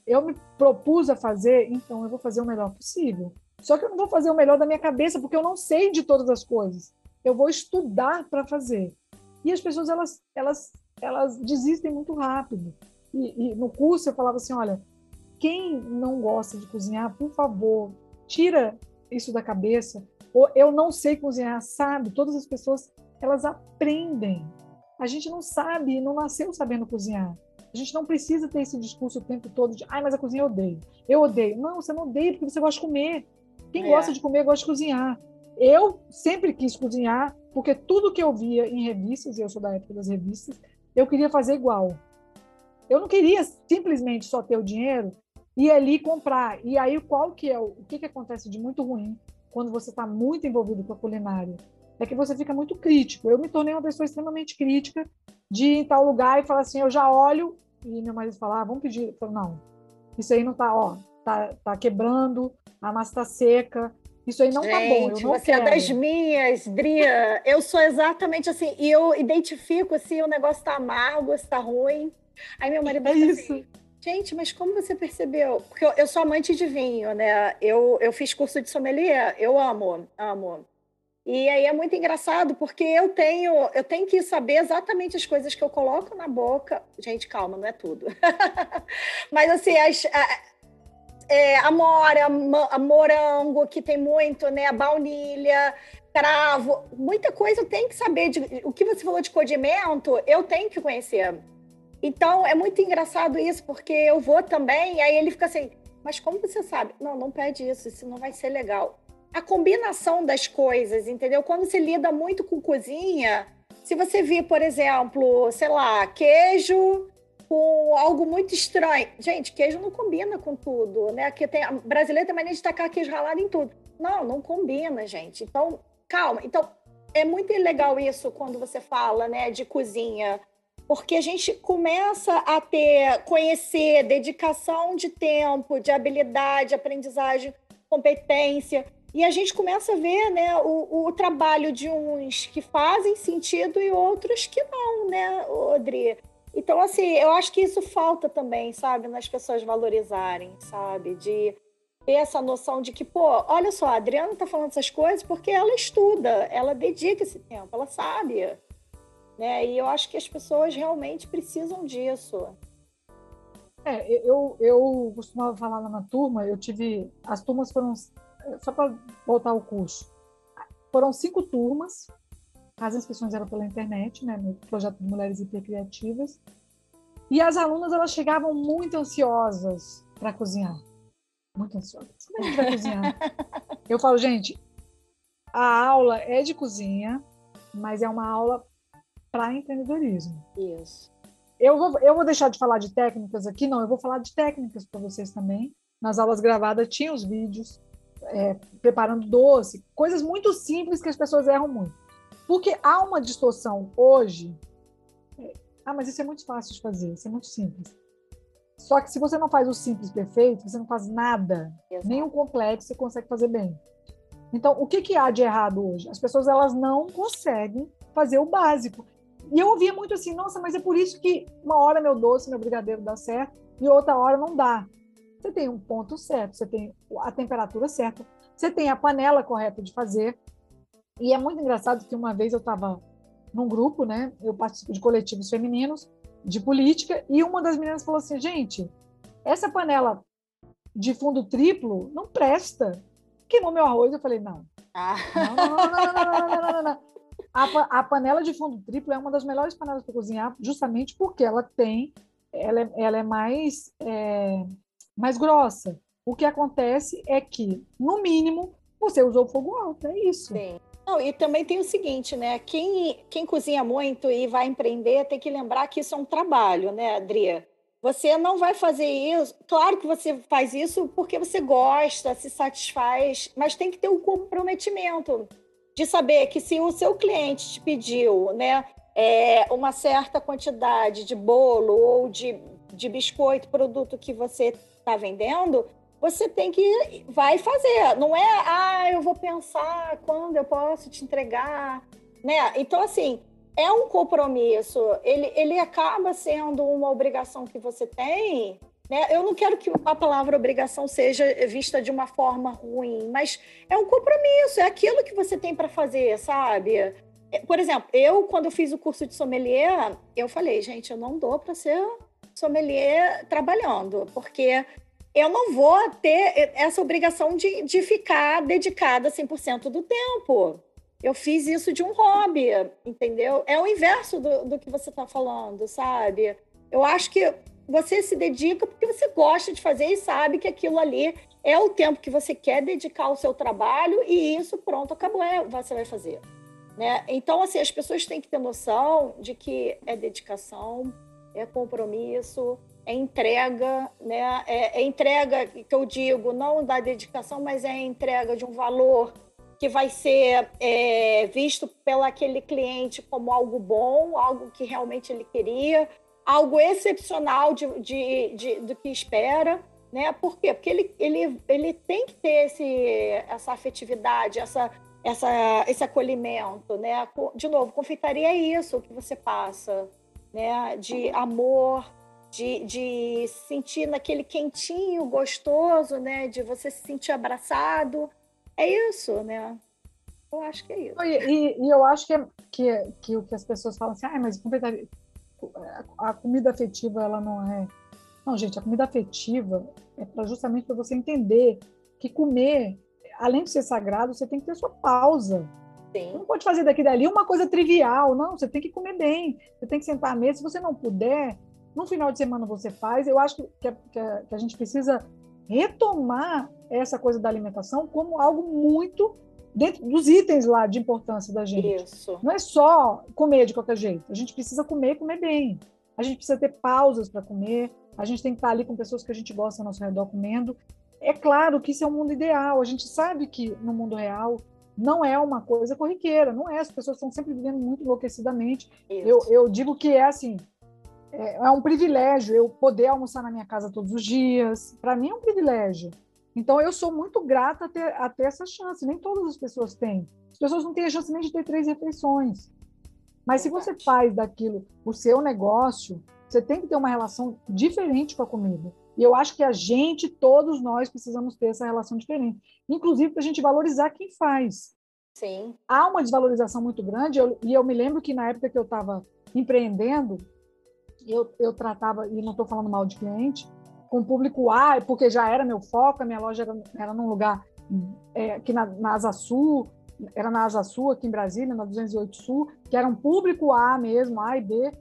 [0.05, 3.33] Eu me propus a fazer, então eu vou fazer o melhor possível.
[3.61, 5.91] Só que eu não vou fazer o melhor da minha cabeça, porque eu não sei
[5.91, 6.93] de todas as coisas.
[7.23, 8.93] Eu vou estudar para fazer.
[9.45, 12.73] E as pessoas, elas, elas, elas desistem muito rápido.
[13.13, 14.81] E, e, no curso eu falava assim, olha,
[15.39, 17.93] quem não gosta de cozinhar, por favor,
[18.27, 18.77] tira
[19.09, 20.05] isso da cabeça.
[20.33, 22.11] Ou eu não sei cozinhar, sabe?
[22.11, 22.91] Todas as pessoas,
[23.21, 24.45] elas aprendem.
[24.99, 27.33] A gente não sabe, não nasceu sabendo cozinhar.
[27.73, 30.43] A gente não precisa ter esse discurso o tempo todo de, ai, mas a cozinha
[30.43, 30.79] eu odeio.
[31.07, 31.57] Eu odeio.
[31.57, 33.25] Não, você não odeia porque você gosta de comer.
[33.71, 33.89] Quem é.
[33.89, 35.19] gosta de comer gosta de cozinhar.
[35.57, 39.75] Eu sempre quis cozinhar, porque tudo que eu via em revistas, e eu sou da
[39.75, 40.59] época das revistas,
[40.95, 41.97] eu queria fazer igual.
[42.89, 45.15] Eu não queria simplesmente só ter o dinheiro
[45.55, 46.63] e ali comprar.
[46.65, 49.17] E aí, qual que é o, o que, que acontece de muito ruim
[49.49, 51.55] quando você está muito envolvido com a culinária?
[51.99, 53.29] É que você fica muito crítico.
[53.29, 55.07] Eu me tornei uma pessoa extremamente crítica
[55.51, 58.61] de ir em tal lugar e falar assim, eu já olho, e meu marido fala,
[58.61, 59.09] ah, vamos pedir.
[59.09, 59.61] Eu falo, não,
[60.17, 60.95] isso aí não tá, ó,
[61.25, 63.93] tá, tá quebrando, a massa tá seca,
[64.25, 65.09] isso aí não Gente, tá bom.
[65.09, 65.67] Eu não você quero.
[65.67, 67.41] é das minhas, Dria.
[67.43, 68.75] Eu sou exatamente assim.
[68.77, 72.13] E eu identifico se o negócio tá amargo, se tá ruim.
[72.59, 73.51] Aí meu marido é isso.
[73.53, 73.65] Assim,
[73.99, 75.61] Gente, mas como você percebeu?
[75.69, 77.55] Porque eu, eu, sou amante de vinho, né?
[77.61, 79.35] Eu, eu fiz curso de sommelier.
[79.37, 80.65] Eu amo, amo.
[81.25, 85.53] E aí é muito engraçado porque eu tenho eu tenho que saber exatamente as coisas
[85.53, 86.81] que eu coloco na boca.
[86.97, 88.07] Gente, calma, não é tudo.
[89.31, 90.39] Mas assim, as, a,
[91.29, 94.65] é, amora, a morango, que tem muito, né?
[94.65, 95.73] A baunilha,
[96.13, 98.29] cravo, muita coisa eu tenho que saber.
[98.29, 101.39] De, o que você falou de condimento, eu tenho que conhecer.
[102.01, 105.69] Então é muito engraçado isso, porque eu vou também, e aí ele fica assim,
[106.03, 106.95] mas como você sabe?
[106.99, 108.99] Não, não pede isso, isso não vai ser legal
[109.33, 111.41] a combinação das coisas, entendeu?
[111.43, 113.47] Quando você lida muito com cozinha,
[113.83, 117.09] se você vir, por exemplo, sei lá, queijo
[117.47, 119.09] com algo muito estranho.
[119.19, 121.25] Gente, queijo não combina com tudo, né?
[121.25, 123.71] Aqui tem, a brasileira tem mania de tacar queijo ralado em tudo.
[123.99, 125.43] Não, não combina, gente.
[125.43, 126.39] Então, calma.
[126.43, 126.69] Então,
[127.13, 130.39] é muito legal isso quando você fala, né, de cozinha,
[130.87, 137.53] porque a gente começa a ter, conhecer dedicação de tempo, de habilidade, aprendizagem,
[137.89, 138.85] competência.
[139.13, 143.79] E a gente começa a ver né, o, o, trabalho de uns que fazem sentido
[143.79, 146.17] e outros que não, né, Odri?
[146.53, 151.15] Então, assim, eu acho que isso falta também, sabe, nas pessoas valorizarem, sabe?
[151.15, 151.55] De
[152.05, 155.51] ter essa noção de que, pô, olha só, a Adriana tá falando essas coisas porque
[155.51, 158.57] ela estuda, ela dedica esse tempo, ela sabe.
[159.37, 159.65] Né?
[159.65, 162.47] E eu acho que as pessoas realmente precisam disso.
[163.83, 167.11] É, eu, eu costumava falar lá na turma, eu tive.
[167.23, 167.93] As turmas foram
[168.61, 168.93] só para
[169.25, 170.11] voltar ao curso,
[170.91, 172.07] foram cinco turmas,
[172.79, 176.39] as inscrições eram pela internet, né, no projeto de Mulheres Hipercriativas,
[177.29, 180.77] e as alunas elas chegavam muito ansiosas para cozinhar,
[181.57, 182.25] muito ansiosas.
[182.25, 183.17] Como é a gente vai cozinhar?
[183.87, 184.59] Eu falo, gente,
[185.53, 187.23] a aula é de cozinha,
[187.73, 188.65] mas é uma aula
[189.31, 190.43] para empreendedorismo.
[190.57, 191.11] Isso.
[191.59, 194.33] Eu vou, eu vou deixar de falar de técnicas aqui, não, eu vou falar de
[194.33, 195.71] técnicas para vocês também.
[196.01, 197.79] Nas aulas gravadas tinha os vídeos,
[198.23, 201.93] é, preparando doce, coisas muito simples que as pessoas erram muito.
[202.47, 204.55] Porque há uma distorção hoje.
[205.37, 205.53] É,
[205.85, 207.95] ah, mas isso é muito fácil de fazer, isso é muito simples.
[208.77, 212.07] Só que se você não faz o simples perfeito, você não faz nada, Exato.
[212.07, 213.79] nem o complexo você consegue fazer bem.
[214.51, 216.09] Então, o que, que há de errado hoje?
[216.09, 219.05] As pessoas elas não conseguem fazer o básico.
[219.51, 222.49] E eu ouvia muito assim, nossa, mas é por isso que uma hora meu doce,
[222.49, 224.87] meu brigadeiro dá certo e outra hora não dá.
[225.41, 228.23] Você tem um ponto certo, você tem a temperatura certa,
[228.55, 230.37] você tem a panela correta de fazer.
[231.19, 233.01] E é muito engraçado que uma vez eu estava
[233.51, 234.31] num grupo, né?
[234.39, 236.07] Eu participo de coletivos femininos
[236.45, 238.89] de política e uma das meninas falou assim, gente,
[239.43, 240.23] essa panela
[240.95, 243.01] de fundo triplo não presta.
[243.47, 244.13] Queimou meu arroz.
[244.13, 244.63] Eu falei, não.
[244.93, 245.15] Ah.
[245.55, 246.99] Não, não, não,
[247.53, 251.43] a, a, panela de fundo triplo é uma das melhores panelas para cozinhar, justamente porque
[251.43, 252.13] ela tem,
[252.51, 254.65] ela é, ela é mais é,
[255.21, 256.01] mais grossa.
[256.25, 260.53] O que acontece é que, no mínimo, você usou fogo alto, é isso.
[260.53, 260.79] Sim.
[261.05, 262.59] Não, e também tem o seguinte, né?
[262.59, 266.91] Quem, quem cozinha muito e vai empreender tem que lembrar que isso é um trabalho,
[266.91, 267.67] né, Adria?
[268.01, 269.55] Você não vai fazer isso.
[269.67, 274.19] Claro que você faz isso porque você gosta, se satisfaz, mas tem que ter um
[274.19, 275.47] comprometimento
[275.95, 281.35] de saber que se o seu cliente te pediu, né, é, uma certa quantidade de
[281.35, 282.59] bolo ou de,
[282.93, 285.85] de biscoito, produto que você está vendendo,
[286.19, 288.15] você tem que vai fazer.
[288.17, 292.01] Não é, ah, eu vou pensar quando eu posso te entregar,
[292.43, 292.73] né?
[292.75, 293.41] Então assim,
[293.75, 294.99] é um compromisso.
[295.23, 298.79] Ele, ele acaba sendo uma obrigação que você tem.
[299.09, 299.27] Né?
[299.29, 303.97] Eu não quero que a palavra obrigação seja vista de uma forma ruim, mas é
[303.97, 307.13] um compromisso, é aquilo que você tem para fazer, sabe?
[307.67, 311.37] Por exemplo, eu, quando eu fiz o curso de sommelier, eu falei, gente, eu não
[311.37, 312.01] dou para ser
[312.55, 314.85] sommelier trabalhando, porque
[315.33, 320.79] eu não vou ter essa obrigação de, de ficar dedicada 100% do tempo.
[321.23, 322.69] Eu fiz isso de um hobby,
[323.05, 323.63] entendeu?
[323.67, 326.57] É o inverso do, do que você está falando, sabe?
[326.91, 327.53] Eu acho que
[327.87, 331.89] você se dedica porque você gosta de fazer e sabe que aquilo ali é o
[331.89, 336.05] tempo que você quer dedicar ao seu trabalho e isso, pronto, acabou, é, você vai
[336.05, 336.39] fazer.
[336.97, 337.23] Né?
[337.27, 341.13] Então, assim, as pessoas têm que ter noção de que é dedicação,
[341.53, 344.63] é compromisso, é entrega, né?
[344.67, 349.33] É, é entrega que eu digo, não da dedicação, mas é entrega de um valor
[349.79, 355.43] que vai ser é, visto pelo aquele cliente como algo bom, algo que realmente ele
[355.43, 356.07] queria,
[356.45, 359.83] algo excepcional de, de, de, do que espera.
[360.11, 360.31] Né?
[360.33, 360.73] Por quê?
[360.73, 362.83] Porque ele, ele, ele tem que ter esse,
[363.47, 364.91] essa afetividade, essa,
[365.23, 366.97] essa, esse acolhimento.
[366.97, 367.27] Né?
[367.55, 370.07] De novo, confeitaria é isso que você passa,
[370.53, 370.97] né?
[370.97, 372.11] de amor,
[372.49, 376.47] de, de sentir naquele quentinho gostoso, né?
[376.47, 378.29] de você se sentir abraçado.
[378.75, 379.77] É isso, né?
[380.51, 381.21] Eu acho que é isso.
[381.23, 384.39] E, e eu acho que, é, que, que o que as pessoas falam assim, ah,
[384.39, 384.61] mas
[386.17, 387.87] a comida afetiva ela não é.
[388.45, 389.87] Não, gente, a comida afetiva
[390.17, 391.79] é para justamente para você entender
[392.19, 392.99] que comer,
[393.39, 395.67] além de ser sagrado, você tem que ter sua pausa.
[396.11, 396.33] Sim.
[396.33, 398.57] Não pode fazer daqui dali uma coisa trivial, não.
[398.57, 400.57] Você tem que comer bem, você tem que sentar à mesa.
[400.57, 401.57] Se você não puder,
[401.95, 403.27] no final de semana você faz.
[403.27, 405.25] Eu acho que a, que a, que a gente precisa
[405.67, 409.35] retomar essa coisa da alimentação como algo muito
[409.73, 412.03] dentro dos itens lá de importância da gente.
[412.03, 412.39] Isso.
[412.43, 414.29] Não é só comer de qualquer jeito.
[414.29, 415.79] A gente precisa comer e comer bem.
[416.17, 417.91] A gente precisa ter pausas para comer.
[418.17, 420.25] A gente tem que estar ali com pessoas que a gente gosta ao nosso redor
[420.27, 420.75] comendo.
[421.21, 422.81] É claro que isso é o um mundo ideal.
[422.81, 424.57] A gente sabe que no mundo real
[424.97, 426.79] não é uma coisa corriqueira, não é.
[426.79, 428.89] As pessoas estão sempre vivendo muito enlouquecidamente.
[429.09, 430.57] Eu, eu digo que é assim,
[431.31, 434.97] é, é um privilégio eu poder almoçar na minha casa todos os dias.
[435.01, 436.11] Para mim é um privilégio.
[436.55, 439.05] Então, eu sou muito grata a ter, a ter essa chance.
[439.05, 440.27] Nem todas as pessoas têm.
[440.51, 442.69] As pessoas não têm a chance nem de ter três refeições.
[443.45, 448.35] Mas se você faz daquilo o seu negócio, você tem que ter uma relação diferente
[448.35, 448.93] com a comida.
[449.17, 452.59] E eu acho que a gente, todos nós, precisamos ter essa relação diferente.
[452.87, 454.95] Inclusive para a gente valorizar quem faz.
[455.33, 455.75] Sim.
[455.87, 458.83] Há uma desvalorização muito grande, eu, e eu me lembro que na época que eu
[458.83, 460.37] estava empreendendo,
[461.27, 463.67] eu, eu tratava, e não estou falando mal de cliente,
[464.09, 467.65] com público A, porque já era meu foco, a minha loja era, era num lugar
[468.35, 469.89] é, aqui na, na Asa Sul,
[470.35, 473.97] era na Asa Sul, aqui em Brasília, na 208 Sul, que era um público A
[473.97, 474.91] mesmo, A e B.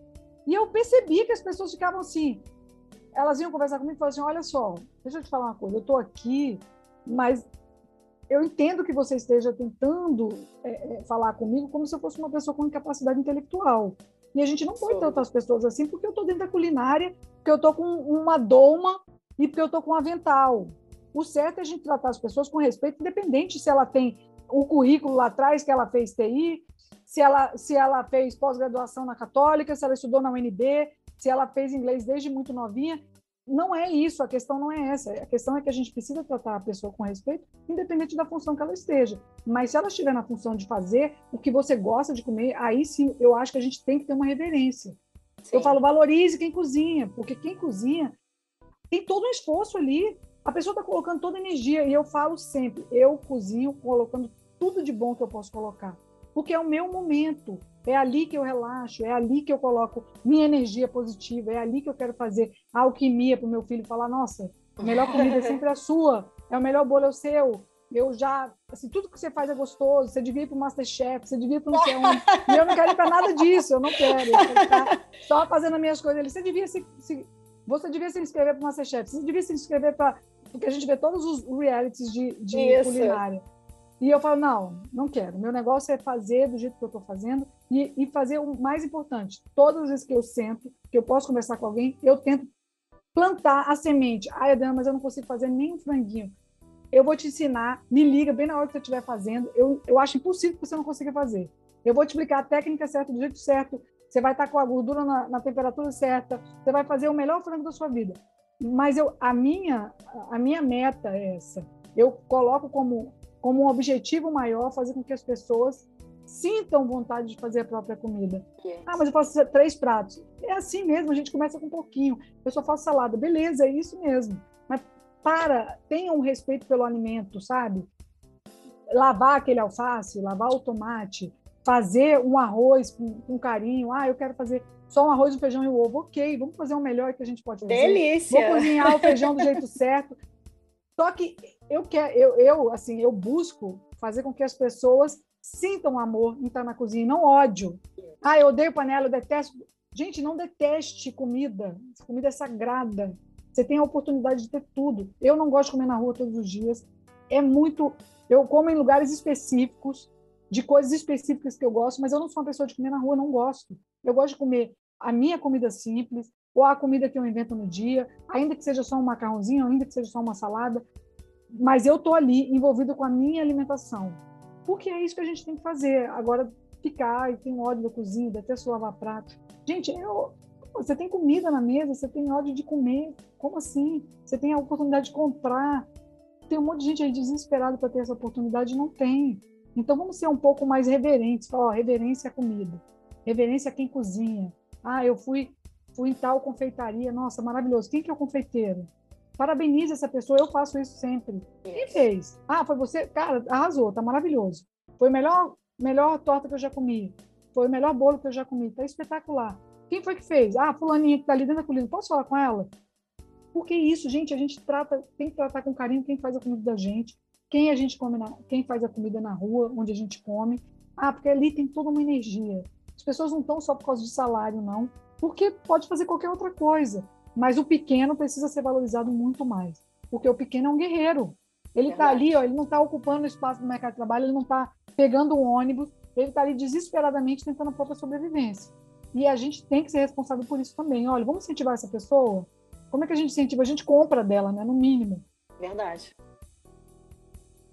[0.47, 2.41] E eu percebi que as pessoas ficavam assim,
[3.15, 5.77] elas iam conversar comigo e falavam assim, olha só, deixa eu te falar uma coisa,
[5.77, 6.59] eu estou aqui,
[7.07, 7.47] mas
[8.29, 10.29] eu entendo que você esteja tentando
[10.63, 13.97] é, falar comigo como se eu fosse uma pessoa com incapacidade intelectual.
[14.33, 17.17] E a gente não pode tratar as pessoas assim porque eu estou dentro da culinária,
[17.37, 19.01] porque eu estou com uma doma
[19.37, 20.69] e porque eu estou com um avental.
[21.13, 24.17] O certo é a gente tratar as pessoas com respeito, independente se ela tem
[24.49, 26.65] o currículo lá atrás que ela fez TI,
[27.05, 30.89] se ela, se ela fez pós-graduação na Católica, se ela estudou na UNB,
[31.21, 33.01] se ela fez inglês desde muito novinha.
[33.47, 35.13] não é isso, a questão não é essa.
[35.13, 38.57] A questão é que a gente precisa tratar a pessoa com respeito, independente da função
[38.57, 39.21] que ela esteja.
[39.47, 42.87] Mas se ela estiver na função de fazer o que você gosta de comer, aí
[42.87, 44.97] sim eu acho que a gente tem que ter uma reverência.
[45.43, 45.57] Sim.
[45.57, 48.13] Eu falo, valorize quem cozinha, porque quem cozinha
[48.89, 50.17] tem todo um esforço ali.
[50.43, 51.85] A pessoa está colocando toda a energia.
[51.85, 55.97] E eu falo sempre, eu cozinho colocando tudo de bom que eu posso colocar.
[56.35, 57.61] Porque é o meu momento.
[57.87, 61.81] É ali que eu relaxo, é ali que eu coloco minha energia positiva, é ali
[61.81, 65.37] que eu quero fazer a alquimia para o meu filho falar: nossa, a melhor comida
[65.37, 67.65] é sempre a sua, é o melhor bolo é o seu.
[67.93, 70.13] Eu já, assim, tudo que você faz é gostoso.
[70.13, 72.23] Você devia ir para o Masterchef, você devia ir para não sei onde.
[72.49, 74.31] E eu não quero ir para nada disso, eu não quero.
[74.31, 76.31] Eu quero só fazendo as minhas coisas ali.
[76.31, 77.27] Você devia se, se
[77.67, 80.21] você devia se inscrever para o Masterchef, você devia se inscrever para.
[80.53, 83.43] Porque a gente vê todos os realities de, de culinária.
[84.01, 85.39] E eu falo, não, não quero.
[85.39, 88.83] Meu negócio é fazer do jeito que eu estou fazendo e, e, fazer o mais
[88.83, 89.43] importante.
[89.55, 92.49] Todas as vezes que eu sento, que eu posso conversar com alguém, eu tento
[93.15, 94.29] plantar a semente.
[94.33, 96.33] Ai, Adriana, mas eu não consigo fazer nem um franguinho.
[96.91, 99.51] Eu vou te ensinar, me liga bem na hora que você estiver fazendo.
[99.55, 101.51] Eu, eu acho impossível que você não consiga fazer.
[101.85, 103.81] Eu vou te explicar a técnica certa, do jeito certo.
[104.09, 106.41] Você vai estar com a gordura na, na temperatura certa.
[106.65, 108.15] Você vai fazer o melhor frango da sua vida.
[108.61, 109.93] Mas eu, a, minha,
[110.31, 111.65] a minha meta é essa.
[111.97, 115.89] Eu coloco como como um objetivo maior fazer com que as pessoas
[116.31, 118.45] sintam vontade de fazer a própria comida.
[118.65, 118.81] Yes.
[118.87, 120.23] Ah, mas eu faço três pratos.
[120.43, 122.19] É assim mesmo, a gente começa com um pouquinho.
[122.45, 123.17] Eu só faço salada.
[123.17, 124.41] Beleza, é isso mesmo.
[124.69, 124.81] Mas
[125.23, 127.85] para, tenha um respeito pelo alimento, sabe?
[128.93, 131.33] Lavar aquele alface, lavar o tomate,
[131.65, 133.93] fazer um arroz com, com carinho.
[133.93, 136.01] Ah, eu quero fazer só um arroz, um feijão e um ovo.
[136.01, 137.75] Ok, vamos fazer o melhor que a gente pode fazer.
[137.75, 138.41] Delícia!
[138.41, 140.17] Vou cozinhar o feijão do jeito certo.
[141.01, 141.35] Só que
[141.71, 146.49] eu quero, eu, eu, assim, eu busco fazer com que as pessoas sintam amor em
[146.49, 147.81] estar na cozinha, não ódio.
[148.21, 149.67] Ah, eu odeio panela, eu detesto.
[149.95, 151.75] Gente, não deteste comida.
[152.07, 153.17] Comida é sagrada.
[153.51, 155.09] Você tem a oportunidade de ter tudo.
[155.23, 156.85] Eu não gosto de comer na rua todos os dias.
[157.31, 157.95] É muito.
[158.29, 160.13] Eu como em lugares específicos,
[160.51, 162.99] de coisas específicas que eu gosto, mas eu não sou uma pessoa de comer na
[162.99, 163.75] rua, não gosto.
[164.05, 167.67] Eu gosto de comer a minha comida simples, ou a comida que eu invento no
[167.67, 170.85] dia, ainda que seja só um macarrãozinho, ainda que seja só uma salada,
[171.49, 174.13] mas eu tô ali envolvido com a minha alimentação.
[174.65, 176.09] Porque é isso que a gente tem que fazer.
[176.11, 179.39] Agora, ficar e tem ódio da cozinha, até só lavar prato.
[179.67, 180.33] Gente, eu,
[180.75, 183.15] você tem comida na mesa, você tem ódio de comer.
[183.39, 184.05] Como assim?
[184.25, 185.87] Você tem a oportunidade de comprar.
[186.49, 189.41] Tem um monte de gente aí desesperado para ter essa oportunidade, não tem.
[189.77, 191.53] Então vamos ser um pouco mais reverentes.
[191.53, 192.81] Ó, reverência à comida,
[193.25, 194.53] reverência a quem cozinha.
[194.83, 195.51] Ah, eu fui
[196.01, 197.91] fui em tal confeitaria, nossa, maravilhoso.
[197.91, 198.89] Quem que é o confeiteiro?
[199.37, 201.43] Parabenize essa pessoa, eu faço isso sempre.
[201.63, 202.41] Quem fez?
[202.49, 203.07] Ah, foi você?
[203.07, 204.65] Cara, arrasou, tá maravilhoso.
[204.99, 207.15] Foi a melhor, melhor torta que eu já comi.
[207.53, 208.71] Foi o melhor bolo que eu já comi.
[208.71, 209.61] Tá espetacular.
[209.91, 210.57] Quem foi que fez?
[210.57, 211.87] Ah, fulaninha que tá ali dentro da colina.
[211.87, 212.67] Posso falar com ela?
[213.53, 216.63] Porque isso, gente, a gente trata, tem que tratar com carinho quem faz a comida
[216.63, 217.15] da gente,
[217.51, 220.63] quem a gente come, na, quem faz a comida na rua, onde a gente come.
[220.97, 222.65] Ah, porque ali tem toda uma energia.
[222.97, 224.89] As pessoas não estão só por causa de salário, não
[225.21, 227.05] porque pode fazer qualquer outra coisa.
[227.37, 231.37] Mas o pequeno precisa ser valorizado muito mais, porque o pequeno é um guerreiro.
[231.75, 234.33] Ele está ali, ó, ele não está ocupando o espaço do mercado de trabalho, ele
[234.33, 238.73] não está pegando um ônibus, ele está ali desesperadamente tentando a própria sobrevivência.
[239.15, 241.09] E a gente tem que ser responsável por isso também.
[241.09, 242.47] Olha, vamos incentivar essa pessoa?
[242.91, 243.63] Como é que a gente incentiva?
[243.63, 244.65] A gente compra dela, né?
[244.65, 245.25] No mínimo.
[245.61, 246.15] Verdade.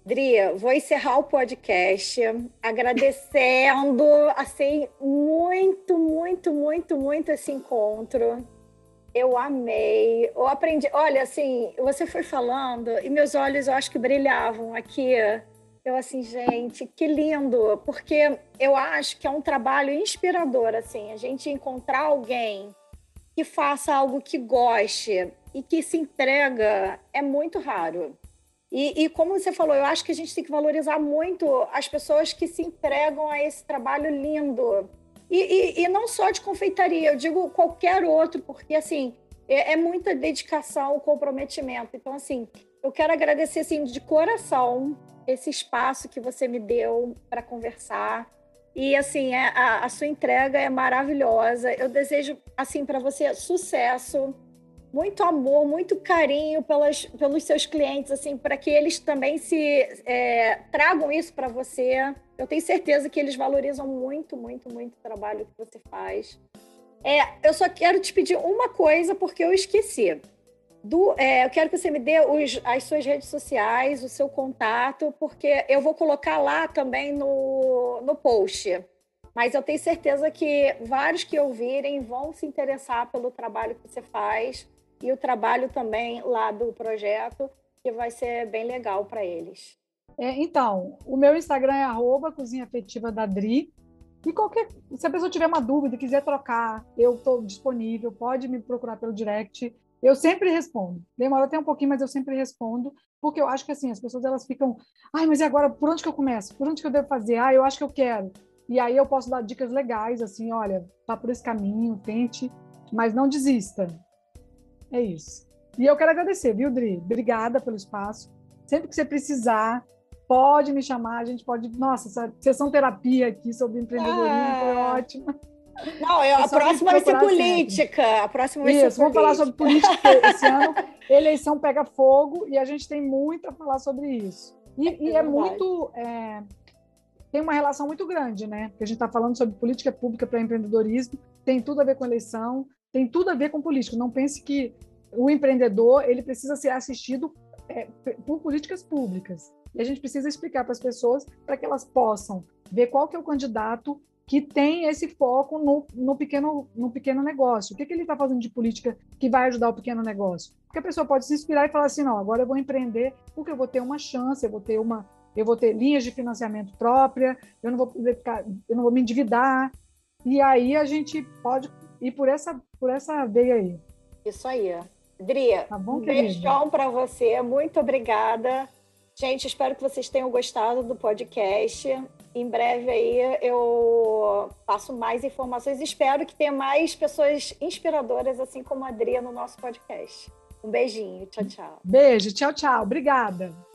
[0.08, 2.18] Dria, vou encerrar o podcast
[2.62, 4.02] agradecendo,
[4.36, 8.42] assim, muito, muito, muito, muito esse encontro.
[9.14, 10.88] Eu amei, eu aprendi.
[10.94, 15.12] Olha, assim, você foi falando e meus olhos eu acho que brilhavam aqui.
[15.84, 21.18] Eu assim, gente, que lindo, porque eu acho que é um trabalho inspirador, assim, a
[21.18, 22.74] gente encontrar alguém
[23.36, 28.16] que faça algo que goste e que se entrega é muito raro.
[28.70, 31.88] E, e, como você falou, eu acho que a gente tem que valorizar muito as
[31.88, 34.88] pessoas que se entregam a esse trabalho lindo.
[35.30, 39.14] E, e, e não só de confeitaria, eu digo qualquer outro, porque assim
[39.48, 41.96] é, é, muita dedicação, comprometimento.
[41.96, 42.46] Então, assim,
[42.82, 44.96] eu quero agradecer assim, de coração
[45.26, 48.30] esse espaço que você me deu para conversar.
[48.74, 51.72] E assim, é, a, a sua entrega é maravilhosa.
[51.72, 54.34] Eu desejo assim para você sucesso
[54.98, 59.56] muito amor, muito carinho pelas, pelos seus clientes, assim, para que eles também se
[60.04, 62.12] é, tragam isso para você.
[62.36, 66.36] Eu tenho certeza que eles valorizam muito, muito, muito o trabalho que você faz.
[67.04, 70.20] É, eu só quero te pedir uma coisa, porque eu esqueci.
[70.82, 74.28] Do, é, eu quero que você me dê os, as suas redes sociais, o seu
[74.28, 78.84] contato, porque eu vou colocar lá também no, no post.
[79.32, 84.02] Mas eu tenho certeza que vários que ouvirem vão se interessar pelo trabalho que você
[84.02, 84.66] faz
[85.02, 87.50] e o trabalho também lá do projeto,
[87.82, 89.78] que vai ser bem legal para eles.
[90.18, 93.72] É, então, o meu Instagram é arroba cozinha afetiva da Dri.
[94.26, 98.60] E qualquer, se a pessoa tiver uma dúvida, quiser trocar, eu estou disponível, pode me
[98.60, 99.74] procurar pelo direct.
[100.02, 101.02] Eu sempre respondo.
[101.16, 104.24] Demora até um pouquinho, mas eu sempre respondo, porque eu acho que assim, as pessoas
[104.24, 104.76] elas ficam,
[105.14, 106.54] ai, mas e agora por onde que eu começo?
[106.56, 107.36] Por onde que eu devo fazer?
[107.36, 108.32] Ah, eu acho que eu quero.
[108.68, 112.52] E aí eu posso dar dicas legais, assim, olha, tá por esse caminho, tente,
[112.92, 113.86] mas não desista.
[114.92, 115.46] É isso.
[115.78, 116.96] E eu quero agradecer, viu, Dri?
[116.96, 118.30] Obrigada pelo espaço.
[118.66, 119.84] Sempre que você precisar,
[120.26, 121.68] pode me chamar, a gente pode.
[121.78, 124.60] Nossa, essa sessão terapia aqui sobre empreendedorismo ah.
[124.60, 125.36] foi ótima.
[126.00, 128.02] Não, eu, a próxima vai ser política.
[128.02, 128.20] Sempre.
[128.20, 130.74] A próxima vai Isso, ser vamos falar sobre política esse ano.
[131.08, 134.56] Eleição pega fogo e a gente tem muito a falar sobre isso.
[134.76, 135.90] E é, e é muito.
[135.94, 136.42] É,
[137.30, 138.68] tem uma relação muito grande, né?
[138.70, 142.04] Porque a gente está falando sobre política pública para empreendedorismo, tem tudo a ver com
[142.04, 142.66] eleição,
[142.98, 143.96] tem tudo a ver com política.
[143.96, 144.74] Não pense que
[145.12, 147.32] o empreendedor ele precisa ser assistido
[147.68, 147.86] é,
[148.26, 149.54] por políticas públicas.
[149.72, 152.42] E a gente precisa explicar para as pessoas para que elas possam
[152.72, 157.22] ver qual que é o candidato que tem esse foco no, no, pequeno, no pequeno
[157.22, 157.72] negócio.
[157.72, 160.52] O que, que ele está fazendo de política que vai ajudar o pequeno negócio?
[160.66, 163.52] Porque a pessoa pode se inspirar e falar assim, não, agora eu vou empreender porque
[163.52, 166.76] eu vou ter uma chance, eu vou ter uma, eu vou ter linhas de financiamento
[166.76, 169.70] própria, eu não vou ficar, eu não vou me endividar.
[170.26, 171.70] E aí a gente pode
[172.00, 173.80] ir por essa, por essa veia aí.
[174.24, 174.78] Isso aí.
[175.18, 177.40] Dri, tá bom, um beijão para você.
[177.42, 178.68] Muito obrigada.
[179.18, 181.88] Gente, espero que vocês tenham gostado do podcast.
[182.32, 185.80] Em breve aí eu passo mais informações.
[185.80, 190.30] Espero que tenha mais pessoas inspiradoras, assim como a Adria, no nosso podcast.
[190.62, 191.26] Um beijinho.
[191.26, 191.78] Tchau, tchau.
[191.82, 192.32] Beijo.
[192.32, 192.82] Tchau, tchau.
[192.82, 193.67] Obrigada.